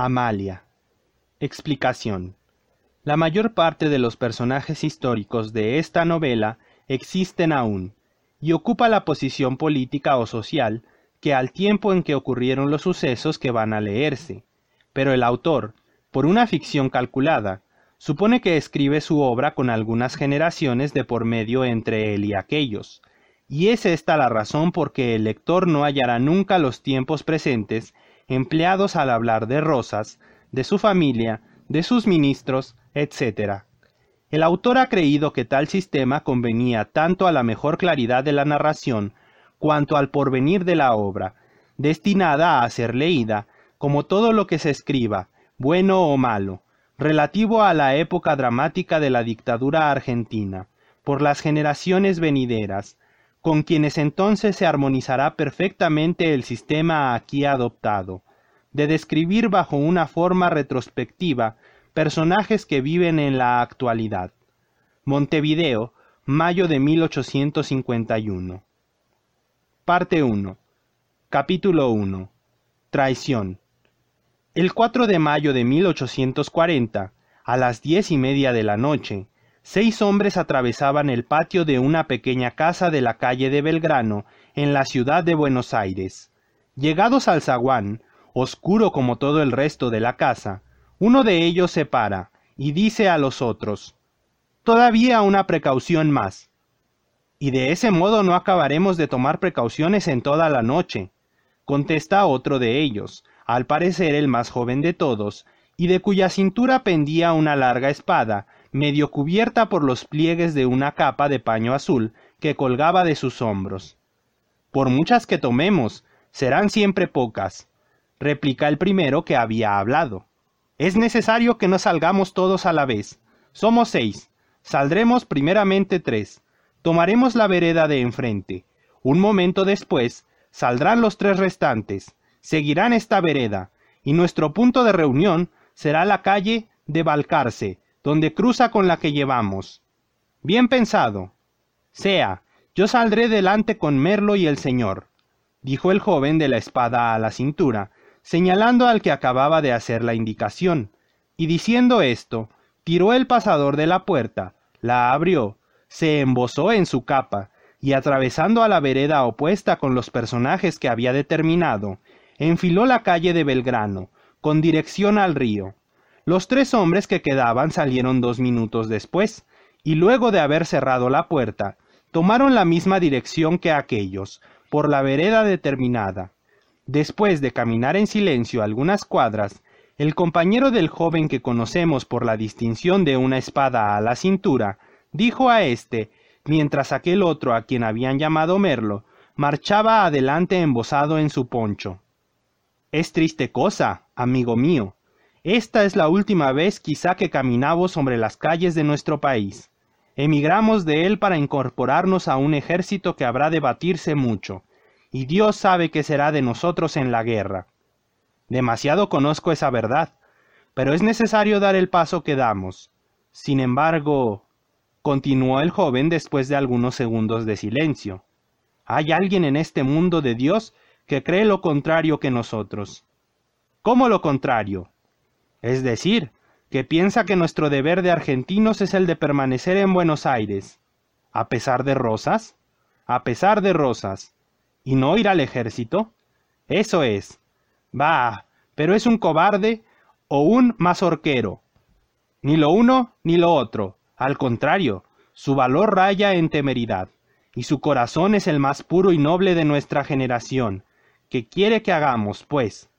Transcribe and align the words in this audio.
Amalia. 0.00 0.62
Explicación. 1.40 2.36
La 3.02 3.16
mayor 3.16 3.54
parte 3.54 3.88
de 3.88 3.98
los 3.98 4.16
personajes 4.16 4.84
históricos 4.84 5.52
de 5.52 5.80
esta 5.80 6.04
novela 6.04 6.58
existen 6.86 7.52
aún, 7.52 7.94
y 8.40 8.52
ocupa 8.52 8.88
la 8.88 9.04
posición 9.04 9.56
política 9.56 10.16
o 10.16 10.26
social 10.26 10.84
que 11.20 11.34
al 11.34 11.50
tiempo 11.50 11.92
en 11.92 12.04
que 12.04 12.14
ocurrieron 12.14 12.70
los 12.70 12.82
sucesos 12.82 13.40
que 13.40 13.50
van 13.50 13.72
a 13.72 13.80
leerse. 13.80 14.44
Pero 14.92 15.12
el 15.12 15.24
autor, 15.24 15.74
por 16.12 16.26
una 16.26 16.46
ficción 16.46 16.90
calculada, 16.90 17.62
supone 17.96 18.40
que 18.40 18.56
escribe 18.56 19.00
su 19.00 19.20
obra 19.20 19.56
con 19.56 19.68
algunas 19.68 20.14
generaciones 20.14 20.94
de 20.94 21.02
por 21.02 21.24
medio 21.24 21.64
entre 21.64 22.14
él 22.14 22.24
y 22.24 22.34
aquellos, 22.34 23.02
y 23.48 23.70
es 23.70 23.84
esta 23.84 24.16
la 24.16 24.28
razón 24.28 24.70
por 24.70 24.92
que 24.92 25.16
el 25.16 25.24
lector 25.24 25.66
no 25.66 25.82
hallará 25.82 26.20
nunca 26.20 26.60
los 26.60 26.84
tiempos 26.84 27.24
presentes 27.24 27.94
empleados 28.28 28.94
al 28.94 29.10
hablar 29.10 29.46
de 29.46 29.60
Rosas, 29.60 30.20
de 30.52 30.64
su 30.64 30.78
familia, 30.78 31.40
de 31.68 31.82
sus 31.82 32.06
ministros, 32.06 32.76
etc. 32.94 33.62
El 34.30 34.42
autor 34.42 34.78
ha 34.78 34.88
creído 34.88 35.32
que 35.32 35.46
tal 35.46 35.68
sistema 35.68 36.22
convenía 36.22 36.84
tanto 36.84 37.26
a 37.26 37.32
la 37.32 37.42
mejor 37.42 37.78
claridad 37.78 38.22
de 38.22 38.32
la 38.32 38.44
narración 38.44 39.14
cuanto 39.58 39.96
al 39.96 40.10
porvenir 40.10 40.64
de 40.64 40.76
la 40.76 40.94
obra, 40.94 41.34
destinada 41.78 42.62
a 42.62 42.70
ser 42.70 42.94
leída, 42.94 43.46
como 43.78 44.04
todo 44.04 44.32
lo 44.32 44.46
que 44.46 44.58
se 44.58 44.70
escriba, 44.70 45.28
bueno 45.56 46.02
o 46.02 46.16
malo, 46.16 46.62
relativo 46.98 47.62
a 47.62 47.74
la 47.74 47.96
época 47.96 48.36
dramática 48.36 49.00
de 49.00 49.10
la 49.10 49.22
dictadura 49.22 49.90
argentina, 49.90 50.66
por 51.04 51.22
las 51.22 51.40
generaciones 51.40 52.20
venideras, 52.20 52.97
con 53.40 53.62
quienes 53.62 53.98
entonces 53.98 54.56
se 54.56 54.66
armonizará 54.66 55.36
perfectamente 55.36 56.34
el 56.34 56.44
sistema 56.44 57.14
aquí 57.14 57.44
adoptado, 57.44 58.22
de 58.72 58.86
describir 58.86 59.48
bajo 59.48 59.76
una 59.76 60.06
forma 60.06 60.50
retrospectiva 60.50 61.56
personajes 61.94 62.66
que 62.66 62.80
viven 62.80 63.18
en 63.18 63.38
la 63.38 63.60
actualidad. 63.60 64.32
Montevideo, 65.04 65.94
mayo 66.24 66.68
de 66.68 66.78
1851. 66.78 68.62
Parte 69.84 70.22
1. 70.22 70.58
Capítulo 71.30 71.90
1. 71.90 72.30
Traición. 72.90 73.58
El 74.54 74.74
4 74.74 75.06
de 75.06 75.18
mayo 75.18 75.52
de 75.52 75.64
1840, 75.64 77.12
a 77.44 77.56
las 77.56 77.80
diez 77.80 78.10
y 78.10 78.18
media 78.18 78.52
de 78.52 78.62
la 78.62 78.76
noche, 78.76 79.26
seis 79.70 80.00
hombres 80.00 80.38
atravesaban 80.38 81.10
el 81.10 81.26
patio 81.26 81.66
de 81.66 81.78
una 81.78 82.06
pequeña 82.06 82.52
casa 82.52 82.88
de 82.88 83.02
la 83.02 83.18
calle 83.18 83.50
de 83.50 83.60
Belgrano, 83.60 84.24
en 84.54 84.72
la 84.72 84.86
ciudad 84.86 85.22
de 85.22 85.34
Buenos 85.34 85.74
Aires. 85.74 86.32
Llegados 86.74 87.28
al 87.28 87.42
zaguán, 87.42 88.02
oscuro 88.32 88.92
como 88.92 89.18
todo 89.18 89.42
el 89.42 89.52
resto 89.52 89.90
de 89.90 90.00
la 90.00 90.16
casa, 90.16 90.62
uno 90.98 91.22
de 91.22 91.44
ellos 91.44 91.70
se 91.70 91.84
para 91.84 92.30
y 92.56 92.72
dice 92.72 93.10
a 93.10 93.18
los 93.18 93.42
otros, 93.42 93.94
Todavía 94.62 95.20
una 95.20 95.46
precaución 95.46 96.10
más. 96.10 96.48
Y 97.38 97.50
de 97.50 97.70
ese 97.70 97.90
modo 97.90 98.22
no 98.22 98.34
acabaremos 98.34 98.96
de 98.96 99.06
tomar 99.06 99.38
precauciones 99.38 100.08
en 100.08 100.22
toda 100.22 100.48
la 100.48 100.62
noche, 100.62 101.12
contesta 101.66 102.24
otro 102.24 102.58
de 102.58 102.80
ellos, 102.80 103.22
al 103.44 103.66
parecer 103.66 104.14
el 104.14 104.28
más 104.28 104.48
joven 104.48 104.80
de 104.80 104.94
todos, 104.94 105.44
y 105.76 105.88
de 105.88 106.00
cuya 106.00 106.30
cintura 106.30 106.84
pendía 106.84 107.34
una 107.34 107.54
larga 107.54 107.90
espada, 107.90 108.46
medio 108.72 109.10
cubierta 109.10 109.68
por 109.68 109.84
los 109.84 110.04
pliegues 110.04 110.54
de 110.54 110.66
una 110.66 110.92
capa 110.92 111.28
de 111.28 111.40
paño 111.40 111.74
azul 111.74 112.12
que 112.40 112.54
colgaba 112.54 113.04
de 113.04 113.14
sus 113.14 113.40
hombros. 113.42 113.96
Por 114.70 114.90
muchas 114.90 115.26
que 115.26 115.38
tomemos, 115.38 116.04
serán 116.30 116.70
siempre 116.70 117.08
pocas, 117.08 117.68
replica 118.20 118.68
el 118.68 118.78
primero 118.78 119.24
que 119.24 119.36
había 119.36 119.78
hablado. 119.78 120.26
Es 120.76 120.96
necesario 120.96 121.58
que 121.58 121.68
no 121.68 121.78
salgamos 121.78 122.34
todos 122.34 122.66
a 122.66 122.72
la 122.72 122.86
vez. 122.86 123.18
Somos 123.52 123.88
seis. 123.88 124.30
Saldremos 124.62 125.24
primeramente 125.24 125.98
tres. 125.98 126.42
Tomaremos 126.82 127.34
la 127.34 127.46
vereda 127.46 127.88
de 127.88 128.00
enfrente. 128.00 128.64
Un 129.02 129.18
momento 129.18 129.64
después, 129.64 130.26
saldrán 130.50 131.00
los 131.00 131.18
tres 131.18 131.38
restantes. 131.38 132.14
Seguirán 132.40 132.92
esta 132.92 133.20
vereda, 133.20 133.70
y 134.02 134.12
nuestro 134.12 134.54
punto 134.54 134.84
de 134.84 134.92
reunión 134.92 135.50
será 135.74 136.04
la 136.04 136.22
calle 136.22 136.68
de 136.86 137.02
Balcarce, 137.02 137.78
donde 138.02 138.34
cruza 138.34 138.70
con 138.70 138.86
la 138.86 138.96
que 138.98 139.12
llevamos. 139.12 139.82
Bien 140.42 140.68
pensado. 140.68 141.32
Sea, 141.92 142.42
yo 142.74 142.86
saldré 142.86 143.28
delante 143.28 143.76
con 143.76 143.98
Merlo 143.98 144.36
y 144.36 144.46
el 144.46 144.58
señor, 144.58 145.08
dijo 145.62 145.90
el 145.90 145.98
joven 145.98 146.38
de 146.38 146.48
la 146.48 146.56
espada 146.56 147.14
a 147.14 147.18
la 147.18 147.30
cintura, 147.30 147.90
señalando 148.22 148.86
al 148.86 149.02
que 149.02 149.10
acababa 149.10 149.62
de 149.62 149.72
hacer 149.72 150.04
la 150.04 150.14
indicación, 150.14 150.90
y 151.36 151.46
diciendo 151.46 152.02
esto, 152.02 152.48
tiró 152.84 153.12
el 153.12 153.26
pasador 153.26 153.76
de 153.76 153.86
la 153.86 154.04
puerta, 154.04 154.54
la 154.80 155.12
abrió, 155.12 155.58
se 155.88 156.20
embosó 156.20 156.72
en 156.72 156.86
su 156.86 157.04
capa, 157.04 157.50
y 157.80 157.92
atravesando 157.92 158.62
a 158.62 158.68
la 158.68 158.80
vereda 158.80 159.24
opuesta 159.24 159.76
con 159.76 159.94
los 159.94 160.10
personajes 160.10 160.78
que 160.78 160.88
había 160.88 161.12
determinado, 161.12 161.98
enfiló 162.38 162.86
la 162.86 163.02
calle 163.02 163.32
de 163.32 163.44
Belgrano, 163.44 164.10
con 164.40 164.60
dirección 164.60 165.18
al 165.18 165.34
río. 165.34 165.74
Los 166.28 166.46
tres 166.46 166.74
hombres 166.74 167.06
que 167.06 167.22
quedaban 167.22 167.70
salieron 167.70 168.20
dos 168.20 168.38
minutos 168.38 168.90
después, 168.90 169.46
y 169.82 169.94
luego 169.94 170.30
de 170.30 170.40
haber 170.40 170.66
cerrado 170.66 171.08
la 171.08 171.26
puerta, 171.26 171.78
tomaron 172.10 172.54
la 172.54 172.66
misma 172.66 173.00
dirección 173.00 173.58
que 173.58 173.72
aquellos, 173.72 174.42
por 174.68 174.90
la 174.90 175.00
vereda 175.00 175.42
determinada. 175.42 176.32
Después 176.84 177.40
de 177.40 177.52
caminar 177.52 177.96
en 177.96 178.06
silencio 178.06 178.62
algunas 178.62 179.06
cuadras, 179.06 179.62
el 179.96 180.14
compañero 180.14 180.70
del 180.70 180.88
joven 180.88 181.28
que 181.28 181.40
conocemos 181.40 182.04
por 182.04 182.26
la 182.26 182.36
distinción 182.36 183.06
de 183.06 183.16
una 183.16 183.38
espada 183.38 183.96
a 183.96 184.00
la 184.02 184.14
cintura, 184.14 184.76
dijo 185.12 185.48
a 185.48 185.62
éste, 185.62 186.10
mientras 186.44 186.92
aquel 186.92 187.22
otro 187.22 187.54
a 187.54 187.62
quien 187.62 187.82
habían 187.82 188.18
llamado 188.18 188.58
Merlo, 188.58 189.04
marchaba 189.34 190.04
adelante 190.04 190.60
embosado 190.60 191.18
en 191.18 191.30
su 191.30 191.48
poncho. 191.48 192.02
Es 192.92 193.14
triste 193.14 193.50
cosa, 193.50 194.02
amigo 194.14 194.56
mío, 194.56 194.94
esta 195.44 195.84
es 195.84 195.96
la 195.96 196.08
última 196.08 196.52
vez 196.52 196.80
quizá 196.80 197.14
que 197.14 197.30
caminamos 197.30 197.92
sobre 197.92 198.16
las 198.16 198.36
calles 198.36 198.74
de 198.74 198.84
nuestro 198.84 199.20
país. 199.20 199.70
Emigramos 200.16 200.84
de 200.84 201.06
él 201.06 201.18
para 201.18 201.38
incorporarnos 201.38 202.28
a 202.28 202.36
un 202.36 202.54
ejército 202.54 203.16
que 203.16 203.24
habrá 203.24 203.50
de 203.50 203.60
batirse 203.60 204.14
mucho, 204.14 204.64
y 205.10 205.26
Dios 205.26 205.56
sabe 205.56 205.90
qué 205.90 206.02
será 206.02 206.32
de 206.32 206.42
nosotros 206.42 206.96
en 206.96 207.12
la 207.12 207.22
guerra. 207.22 207.68
Demasiado 208.48 209.08
conozco 209.08 209.52
esa 209.52 209.70
verdad, 209.70 210.14
pero 210.74 210.92
es 210.92 211.02
necesario 211.02 211.60
dar 211.60 211.76
el 211.76 211.88
paso 211.88 212.22
que 212.22 212.36
damos. 212.36 212.90
Sin 213.30 213.60
embargo, 213.60 214.46
continuó 215.02 215.60
el 215.60 215.70
joven 215.70 216.08
después 216.08 216.48
de 216.48 216.56
algunos 216.56 216.94
segundos 216.94 217.46
de 217.46 217.56
silencio, 217.56 218.24
hay 218.90 219.12
alguien 219.12 219.44
en 219.44 219.56
este 219.56 219.82
mundo 219.82 220.22
de 220.22 220.34
Dios 220.34 220.72
que 221.04 221.22
cree 221.22 221.44
lo 221.44 221.60
contrario 221.60 222.18
que 222.20 222.30
nosotros. 222.30 223.04
¿Cómo 223.82 224.08
lo 224.08 224.22
contrario? 224.22 224.88
Es 225.62 225.82
decir, 225.82 226.30
que 226.70 226.84
piensa 226.84 227.24
que 227.24 227.36
nuestro 227.36 227.70
deber 227.70 228.02
de 228.02 228.10
argentinos 228.10 228.80
es 228.80 228.94
el 228.94 229.06
de 229.06 229.16
permanecer 229.16 229.76
en 229.76 229.92
Buenos 229.92 230.26
Aires, 230.26 230.80
a 231.32 231.48
pesar 231.48 231.84
de 231.84 231.94
Rosas, 231.94 232.56
a 233.06 233.24
pesar 233.24 233.62
de 233.62 233.72
Rosas, 233.72 234.34
y 234.84 234.94
no 234.94 235.16
ir 235.16 235.28
al 235.28 235.40
ejército. 235.40 236.12
Eso 236.68 237.02
es. 237.02 237.40
Bah, 237.90 238.46
pero 238.74 238.94
es 238.94 239.06
un 239.06 239.18
cobarde 239.18 239.82
o 240.28 240.42
un 240.42 240.74
mazorquero. 240.78 241.62
Ni 242.42 242.56
lo 242.56 242.70
uno 242.70 243.14
ni 243.24 243.36
lo 243.36 243.52
otro. 243.52 243.96
Al 244.16 244.36
contrario, 244.36 245.04
su 245.32 245.54
valor 245.54 245.94
raya 245.94 246.34
en 246.34 246.48
temeridad, 246.50 247.08
y 247.54 247.64
su 247.64 247.80
corazón 247.80 248.34
es 248.34 248.46
el 248.46 248.58
más 248.58 248.82
puro 248.82 249.12
y 249.12 249.18
noble 249.18 249.54
de 249.54 249.64
nuestra 249.64 250.04
generación. 250.04 250.84
¿Qué 251.28 251.48
quiere 251.48 251.82
que 251.82 251.92
hagamos, 251.92 252.44
pues? 252.44 252.90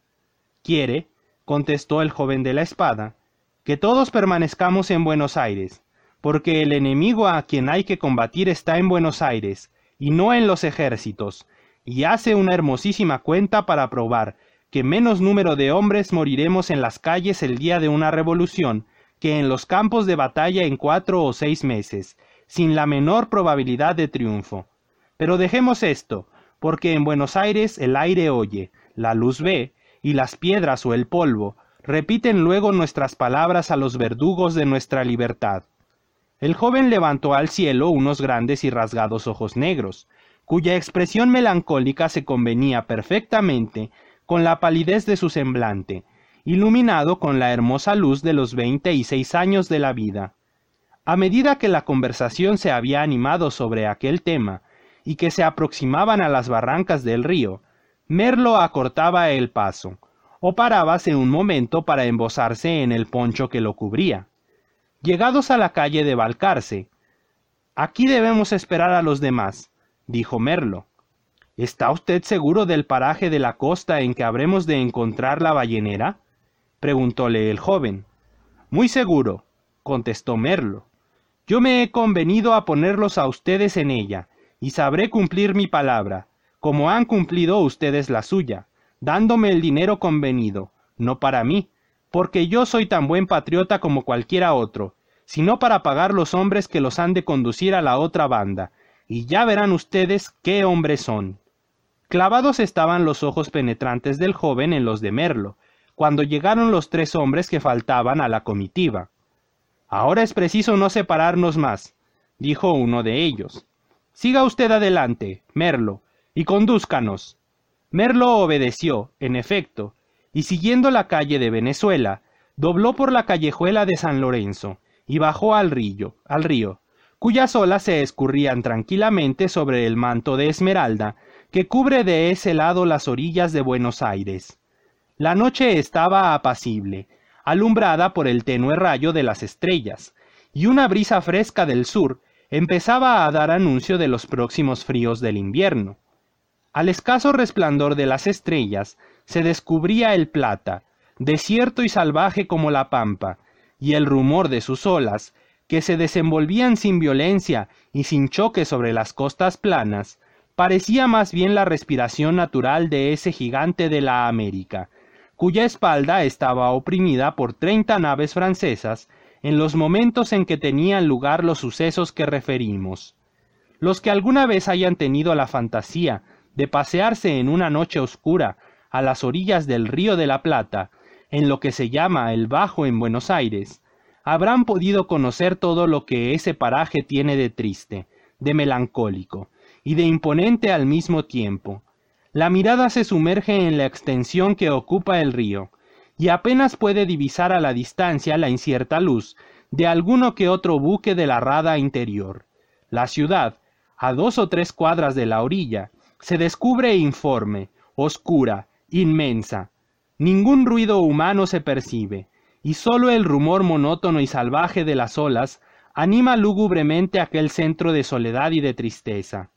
Quiere 0.64 1.08
contestó 1.50 2.04
el 2.04 2.12
joven 2.12 2.44
de 2.44 2.54
la 2.54 2.62
espada, 2.62 3.16
que 3.64 3.76
todos 3.76 4.12
permanezcamos 4.12 4.92
en 4.92 5.04
Buenos 5.04 5.36
Aires, 5.36 5.82
porque 6.22 6.62
el 6.62 6.72
enemigo 6.74 7.28
a 7.28 7.42
quien 7.42 7.70
hay 7.70 7.86
que 7.86 7.98
combatir 7.98 8.50
está 8.50 8.78
en 8.78 8.88
Buenos 8.88 9.24
Aires, 9.24 9.72
y 9.98 10.12
no 10.12 10.36
en 10.36 10.46
los 10.46 10.64
ejércitos, 10.64 11.48
y 11.84 12.04
hace 12.04 12.36
una 12.36 12.54
hermosísima 12.54 13.18
cuenta 13.18 13.66
para 13.66 13.90
probar 13.90 14.38
que 14.70 14.84
menos 14.84 15.22
número 15.22 15.56
de 15.56 15.72
hombres 15.72 16.14
moriremos 16.14 16.70
en 16.70 16.82
las 16.82 17.00
calles 17.00 17.42
el 17.42 17.58
día 17.58 17.80
de 17.80 17.90
una 17.90 18.12
revolución 18.12 18.86
que 19.18 19.40
en 19.40 19.50
los 19.50 19.66
campos 19.66 20.06
de 20.06 20.16
batalla 20.16 20.66
en 20.66 20.78
cuatro 20.78 21.24
o 21.24 21.34
seis 21.34 21.64
meses, 21.64 22.16
sin 22.46 22.76
la 22.76 22.86
menor 22.86 23.30
probabilidad 23.30 23.96
de 23.96 24.08
triunfo. 24.08 24.68
Pero 25.18 25.38
dejemos 25.38 25.82
esto, 25.82 26.28
porque 26.60 26.94
en 26.94 27.04
Buenos 27.04 27.36
Aires 27.36 27.80
el 27.80 27.96
aire 27.96 28.30
oye, 28.30 28.70
la 28.94 29.16
luz 29.16 29.42
ve, 29.42 29.74
y 30.02 30.14
las 30.14 30.36
piedras 30.36 30.86
o 30.86 30.94
el 30.94 31.08
polvo 31.08 31.56
repiten 31.82 32.44
luego 32.44 32.72
nuestras 32.72 33.16
palabras 33.16 33.72
a 33.72 33.78
los 33.78 33.98
verdugos 33.98 34.54
de 34.54 34.66
nuestra 34.66 35.04
libertad. 35.04 35.64
El 36.40 36.54
joven 36.54 36.90
levantó 36.90 37.34
al 37.34 37.50
cielo 37.50 37.90
unos 37.90 38.22
grandes 38.22 38.64
y 38.64 38.70
rasgados 38.70 39.28
ojos 39.28 39.58
negros, 39.58 40.08
cuya 40.46 40.76
expresión 40.76 41.30
melancólica 41.30 42.10
se 42.10 42.26
convenía 42.26 42.88
perfectamente 42.88 43.92
con 44.26 44.44
la 44.44 44.60
palidez 44.60 45.06
de 45.06 45.18
su 45.18 45.30
semblante, 45.30 46.04
iluminado 46.46 47.20
con 47.20 47.40
la 47.40 47.52
hermosa 47.52 47.96
luz 47.96 48.22
de 48.22 48.34
los 48.34 48.56
veinte 48.56 48.94
y 48.94 49.04
seis 49.04 49.36
años 49.36 49.70
de 49.70 49.80
la 49.80 49.94
vida. 49.94 50.34
A 51.06 51.18
medida 51.18 51.58
que 51.58 51.68
la 51.68 51.86
conversación 51.86 52.58
se 52.58 52.72
había 52.72 53.02
animado 53.02 53.52
sobre 53.52 53.88
aquel 53.88 54.22
tema, 54.22 54.62
y 55.04 55.16
que 55.16 55.32
se 55.32 55.44
aproximaban 55.44 56.22
a 56.22 56.30
las 56.30 56.50
barrancas 56.50 57.04
del 57.04 57.24
río, 57.24 57.62
Merlo 58.12 58.58
acortaba 58.58 59.30
el 59.30 59.52
paso, 59.52 60.00
o 60.40 60.56
parábase 60.56 61.16
un 61.16 61.30
momento 61.30 61.84
para 61.84 62.06
embosarse 62.06 62.82
en 62.82 62.92
el 62.92 63.06
poncho 63.06 63.50
que 63.50 63.62
lo 63.62 63.76
cubría. 63.76 64.26
Llegados 65.04 65.52
a 65.52 65.60
la 65.60 65.74
calle 65.74 66.04
de 66.04 66.16
Balcarce, 66.16 66.90
aquí 67.76 68.08
debemos 68.08 68.52
esperar 68.52 68.94
a 68.94 69.04
los 69.04 69.22
demás, 69.22 69.70
dijo 70.08 70.40
Merlo. 70.40 70.88
¿Está 71.56 71.92
usted 71.92 72.24
seguro 72.24 72.66
del 72.66 72.88
paraje 72.88 73.30
de 73.30 73.38
la 73.38 73.58
costa 73.58 74.02
en 74.02 74.16
que 74.16 74.24
habremos 74.24 74.66
de 74.66 74.82
encontrar 74.82 75.44
la 75.44 75.54
ballenera? 75.54 76.18
preguntóle 76.80 77.52
el 77.52 77.60
joven. 77.60 78.06
Muy 78.72 78.88
seguro, 78.88 79.46
contestó 79.84 80.36
Merlo. 80.36 80.88
Yo 81.46 81.62
me 81.62 81.84
he 81.84 81.92
convenido 81.92 82.56
a 82.56 82.66
ponerlos 82.66 83.20
a 83.20 83.28
ustedes 83.28 83.78
en 83.78 83.92
ella, 83.92 84.30
y 84.60 84.72
sabré 84.72 85.12
cumplir 85.12 85.54
mi 85.54 85.68
palabra, 85.68 86.29
como 86.60 86.90
han 86.90 87.06
cumplido 87.06 87.60
ustedes 87.60 88.10
la 88.10 88.22
suya, 88.22 88.68
dándome 89.00 89.50
el 89.50 89.62
dinero 89.62 90.00
convenido, 90.00 90.72
no 90.98 91.20
para 91.20 91.44
mí, 91.44 91.70
porque 92.12 92.48
yo 92.48 92.66
soy 92.66 92.86
tan 92.86 93.08
buen 93.08 93.28
patriota 93.28 93.80
como 93.80 94.04
cualquiera 94.04 94.54
otro, 94.54 94.96
sino 95.26 95.60
para 95.60 95.84
pagar 95.84 96.14
los 96.14 96.34
hombres 96.34 96.68
que 96.68 96.82
los 96.82 97.00
han 97.00 97.14
de 97.14 97.24
conducir 97.24 97.76
a 97.76 97.82
la 97.82 97.98
otra 97.98 98.28
banda, 98.28 98.72
y 99.08 99.26
ya 99.26 99.46
verán 99.46 99.72
ustedes 99.72 100.32
qué 100.42 100.66
hombres 100.66 101.02
son. 101.02 101.40
Clavados 102.08 102.60
estaban 102.60 103.06
los 103.06 103.24
ojos 103.24 103.52
penetrantes 103.52 104.18
del 104.18 104.34
joven 104.34 104.74
en 104.74 104.86
los 104.86 105.02
de 105.02 105.12
Merlo, 105.12 105.58
cuando 105.96 106.24
llegaron 106.24 106.72
los 106.72 106.90
tres 106.90 107.16
hombres 107.16 107.50
que 107.50 107.60
faltaban 107.60 108.22
a 108.22 108.28
la 108.28 108.44
comitiva. 108.44 109.10
Ahora 109.88 110.24
es 110.24 110.34
preciso 110.34 110.78
no 110.78 110.90
separarnos 110.90 111.58
más, 111.58 111.96
dijo 112.38 112.74
uno 112.74 113.04
de 113.04 113.24
ellos. 113.24 113.66
Siga 114.14 114.44
usted 114.44 114.72
adelante, 114.72 115.44
Merlo, 115.54 116.02
y 116.40 116.46
condúzcanos. 116.46 117.38
Merlo 117.92 118.38
obedeció, 118.38 119.12
en 119.20 119.36
efecto, 119.36 119.96
y 120.32 120.44
siguiendo 120.44 120.90
la 120.90 121.10
calle 121.10 121.38
de 121.38 121.50
Venezuela, 121.50 122.22
dobló 122.56 122.94
por 122.94 123.12
la 123.12 123.26
callejuela 123.26 123.86
de 123.86 123.98
San 123.98 124.22
Lorenzo 124.22 124.78
y 125.06 125.18
bajó 125.18 125.54
al 125.54 125.70
río, 125.70 126.16
al 126.24 126.46
río, 126.46 126.80
cuyas 127.18 127.58
olas 127.58 127.84
se 127.84 128.02
escurrían 128.02 128.62
tranquilamente 128.62 129.50
sobre 129.50 129.86
el 129.86 129.98
manto 129.98 130.38
de 130.38 130.48
esmeralda 130.48 131.18
que 131.52 131.68
cubre 131.68 132.06
de 132.06 132.32
ese 132.32 132.54
lado 132.54 132.86
las 132.86 133.10
orillas 133.10 133.52
de 133.52 133.60
Buenos 133.60 134.02
Aires. 134.02 134.60
La 135.18 135.36
noche 135.36 135.78
estaba 135.78 136.34
apacible, 136.34 137.10
alumbrada 137.44 138.14
por 138.14 138.30
el 138.30 138.46
tenue 138.46 138.78
rayo 138.78 139.12
de 139.12 139.24
las 139.24 139.44
estrellas, 139.44 140.16
y 140.54 140.68
una 140.68 140.88
brisa 140.88 141.20
fresca 141.20 141.66
del 141.66 141.84
sur 141.84 142.22
empezaba 142.50 143.26
a 143.26 143.32
dar 143.32 143.52
anuncio 143.52 143.98
de 143.98 144.08
los 144.08 144.26
próximos 144.26 144.86
fríos 144.86 145.20
del 145.20 145.36
invierno. 145.36 145.98
Al 146.72 146.88
escaso 146.88 147.32
resplandor 147.32 147.96
de 147.96 148.06
las 148.06 148.28
estrellas 148.28 148.98
se 149.26 149.42
descubría 149.42 150.14
el 150.14 150.28
plata, 150.28 150.84
desierto 151.18 151.84
y 151.84 151.90
salvaje 151.90 152.46
como 152.46 152.70
la 152.70 152.90
pampa, 152.90 153.40
y 153.80 153.94
el 153.94 154.06
rumor 154.06 154.50
de 154.50 154.62
sus 154.62 154.86
olas, 154.86 155.34
que 155.68 155.82
se 155.82 155.98
desenvolvían 155.98 156.78
sin 156.78 157.00
violencia 157.00 157.70
y 157.92 158.04
sin 158.04 158.30
choque 158.30 158.66
sobre 158.66 158.94
las 158.94 159.14
costas 159.14 159.58
planas, 159.58 160.20
parecía 160.56 161.08
más 161.08 161.32
bien 161.32 161.56
la 161.56 161.66
respiración 161.66 162.36
natural 162.36 162.90
de 162.90 163.14
ese 163.14 163.32
gigante 163.32 163.90
de 163.90 164.02
la 164.02 164.28
América, 164.28 164.90
cuya 165.36 165.64
espalda 165.66 166.24
estaba 166.24 166.72
oprimida 166.72 167.36
por 167.36 167.54
treinta 167.54 167.98
naves 167.98 168.34
francesas 168.34 169.10
en 169.42 169.58
los 169.58 169.76
momentos 169.76 170.34
en 170.34 170.46
que 170.46 170.58
tenían 170.58 171.08
lugar 171.08 171.44
los 171.44 171.60
sucesos 171.60 172.12
que 172.12 172.26
referimos. 172.26 173.16
Los 173.80 174.02
que 174.02 174.12
alguna 174.12 174.46
vez 174.46 174.68
hayan 174.68 174.98
tenido 174.98 175.34
la 175.36 175.48
fantasía 175.48 176.24
de 176.60 176.68
pasearse 176.68 177.40
en 177.40 177.48
una 177.48 177.70
noche 177.70 178.02
oscura 178.02 178.58
a 178.90 179.02
las 179.02 179.24
orillas 179.24 179.66
del 179.66 179.88
río 179.88 180.18
de 180.18 180.28
la 180.28 180.42
Plata, 180.42 180.92
en 181.32 181.48
lo 181.48 181.62
que 181.62 181.72
se 181.72 181.90
llama 181.90 182.34
el 182.34 182.48
Bajo 182.48 182.86
en 182.86 183.00
Buenos 183.00 183.30
Aires, 183.30 183.82
habrán 184.26 184.66
podido 184.66 185.08
conocer 185.08 185.56
todo 185.56 185.88
lo 185.88 186.06
que 186.06 186.34
ese 186.34 186.54
paraje 186.54 187.02
tiene 187.02 187.38
de 187.38 187.50
triste, 187.50 188.08
de 188.40 188.54
melancólico 188.54 189.48
y 189.86 189.96
de 189.96 190.04
imponente 190.04 190.74
al 190.74 190.86
mismo 190.86 191.24
tiempo. 191.24 191.82
La 192.34 192.50
mirada 192.50 192.90
se 192.90 193.06
sumerge 193.06 193.66
en 193.66 193.78
la 193.78 193.86
extensión 193.86 194.56
que 194.56 194.70
ocupa 194.70 195.22
el 195.22 195.32
río, 195.32 195.72
y 196.18 196.28
apenas 196.28 196.76
puede 196.76 197.06
divisar 197.06 197.54
a 197.54 197.62
la 197.62 197.72
distancia 197.72 198.38
la 198.38 198.50
incierta 198.50 199.00
luz 199.00 199.38
de 199.72 199.88
alguno 199.88 200.36
que 200.36 200.50
otro 200.50 200.78
buque 200.78 201.16
de 201.16 201.26
la 201.26 201.40
rada 201.40 201.78
interior. 201.78 202.48
La 202.90 203.08
ciudad, 203.08 203.60
a 203.96 204.12
dos 204.12 204.38
o 204.38 204.50
tres 204.50 204.74
cuadras 204.74 205.16
de 205.16 205.26
la 205.26 205.42
orilla, 205.42 205.92
se 206.20 206.38
descubre 206.38 206.96
informe, 206.96 207.70
oscura, 207.96 208.68
inmensa. 208.90 209.72
Ningún 210.18 210.66
ruido 210.66 211.00
humano 211.00 211.48
se 211.48 211.62
percibe, 211.62 212.28
y 212.62 212.74
sólo 212.74 213.10
el 213.10 213.24
rumor 213.24 213.64
monótono 213.64 214.20
y 214.20 214.28
salvaje 214.28 214.84
de 214.84 214.96
las 214.96 215.18
olas 215.18 215.62
anima 215.94 216.36
lúgubremente 216.36 217.20
aquel 217.20 217.50
centro 217.50 217.94
de 217.94 218.04
soledad 218.04 218.52
y 218.52 218.62
de 218.62 218.74
tristeza. 218.74 219.52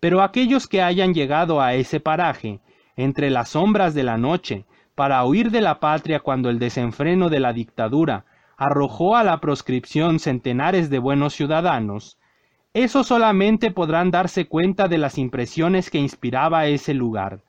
Pero 0.00 0.22
aquellos 0.22 0.66
que 0.66 0.82
hayan 0.82 1.14
llegado 1.14 1.60
a 1.60 1.74
ese 1.74 2.00
paraje, 2.00 2.60
entre 2.96 3.30
las 3.30 3.50
sombras 3.50 3.94
de 3.94 4.02
la 4.02 4.18
noche, 4.18 4.66
para 4.94 5.24
huir 5.24 5.50
de 5.50 5.60
la 5.60 5.80
patria 5.80 6.20
cuando 6.20 6.50
el 6.50 6.58
desenfreno 6.58 7.28
de 7.28 7.40
la 7.40 7.52
dictadura 7.52 8.24
arrojó 8.56 9.16
a 9.16 9.24
la 9.24 9.40
proscripción 9.40 10.18
centenares 10.18 10.90
de 10.90 10.98
buenos 10.98 11.34
ciudadanos, 11.34 12.19
eso 12.72 13.02
solamente 13.02 13.70
podrán 13.70 14.10
darse 14.10 14.46
cuenta 14.46 14.86
de 14.86 14.98
las 14.98 15.18
impresiones 15.18 15.90
que 15.90 15.98
inspiraba 15.98 16.66
ese 16.66 16.94
lugar, 16.94 17.40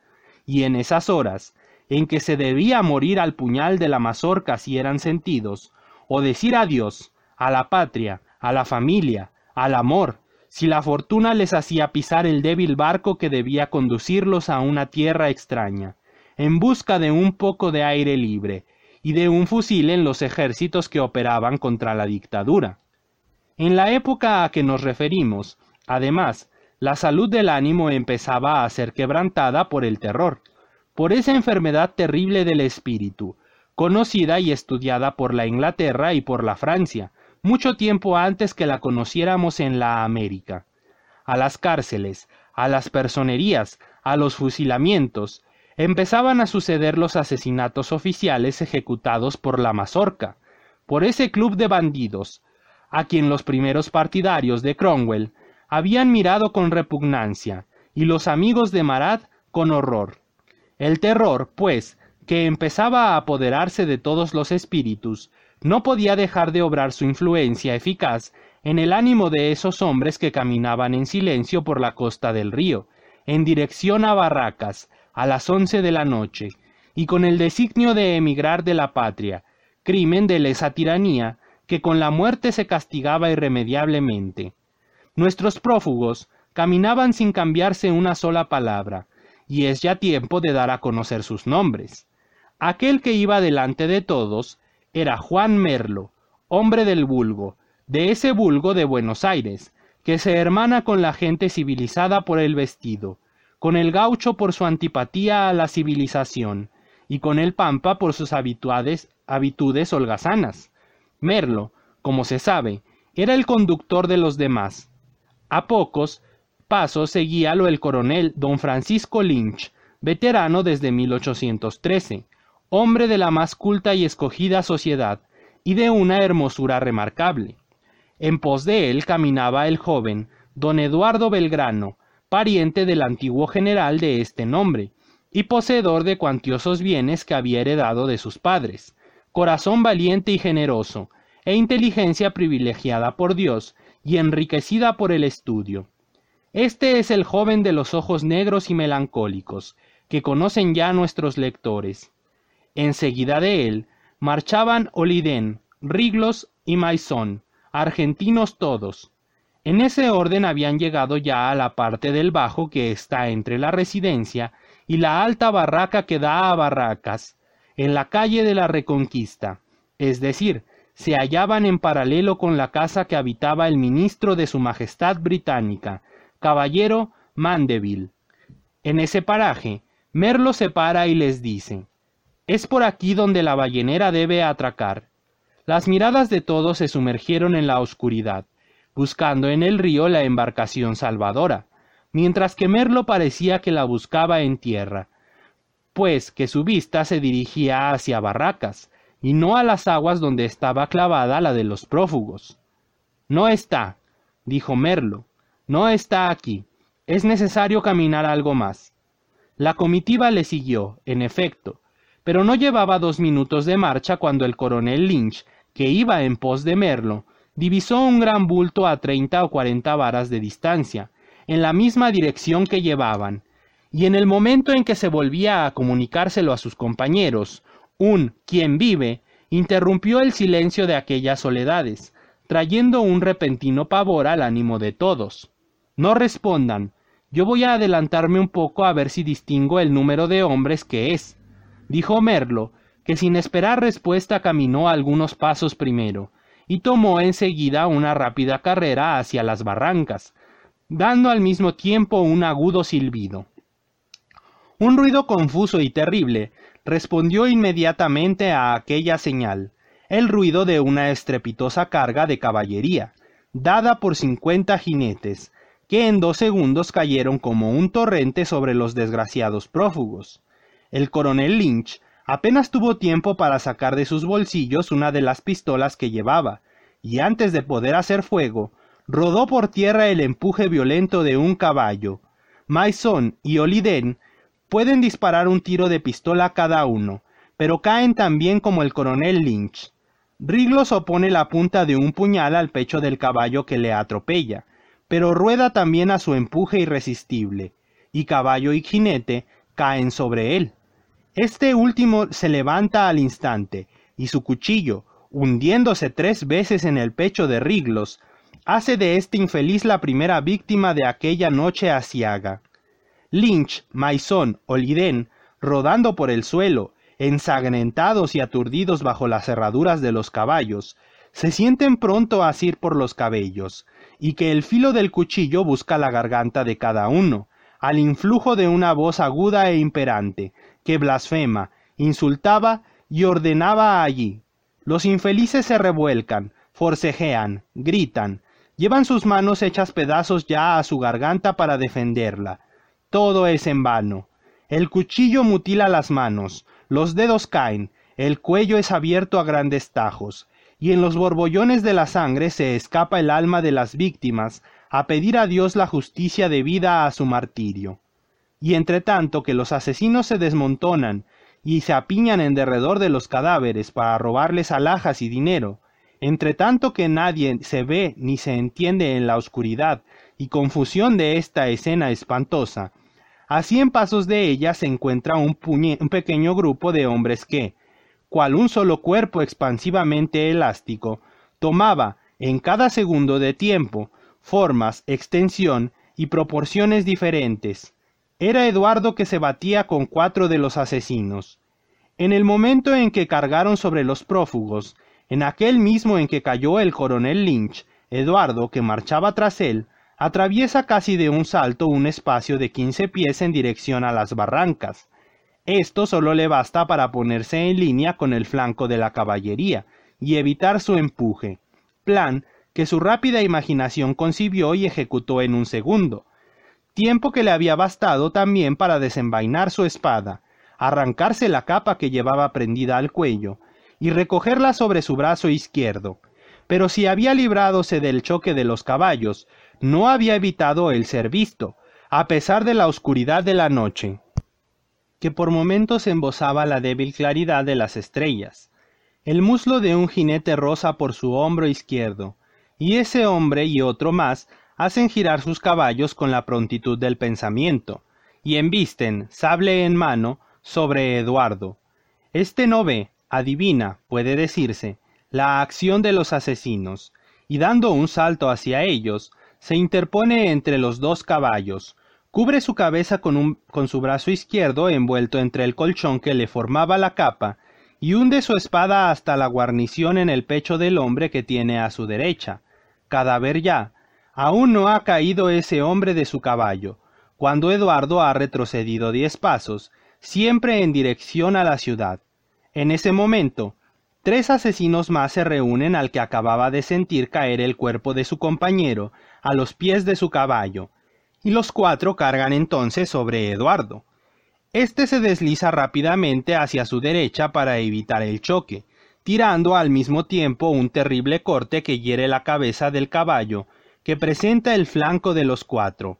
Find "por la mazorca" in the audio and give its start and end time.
49.37-50.37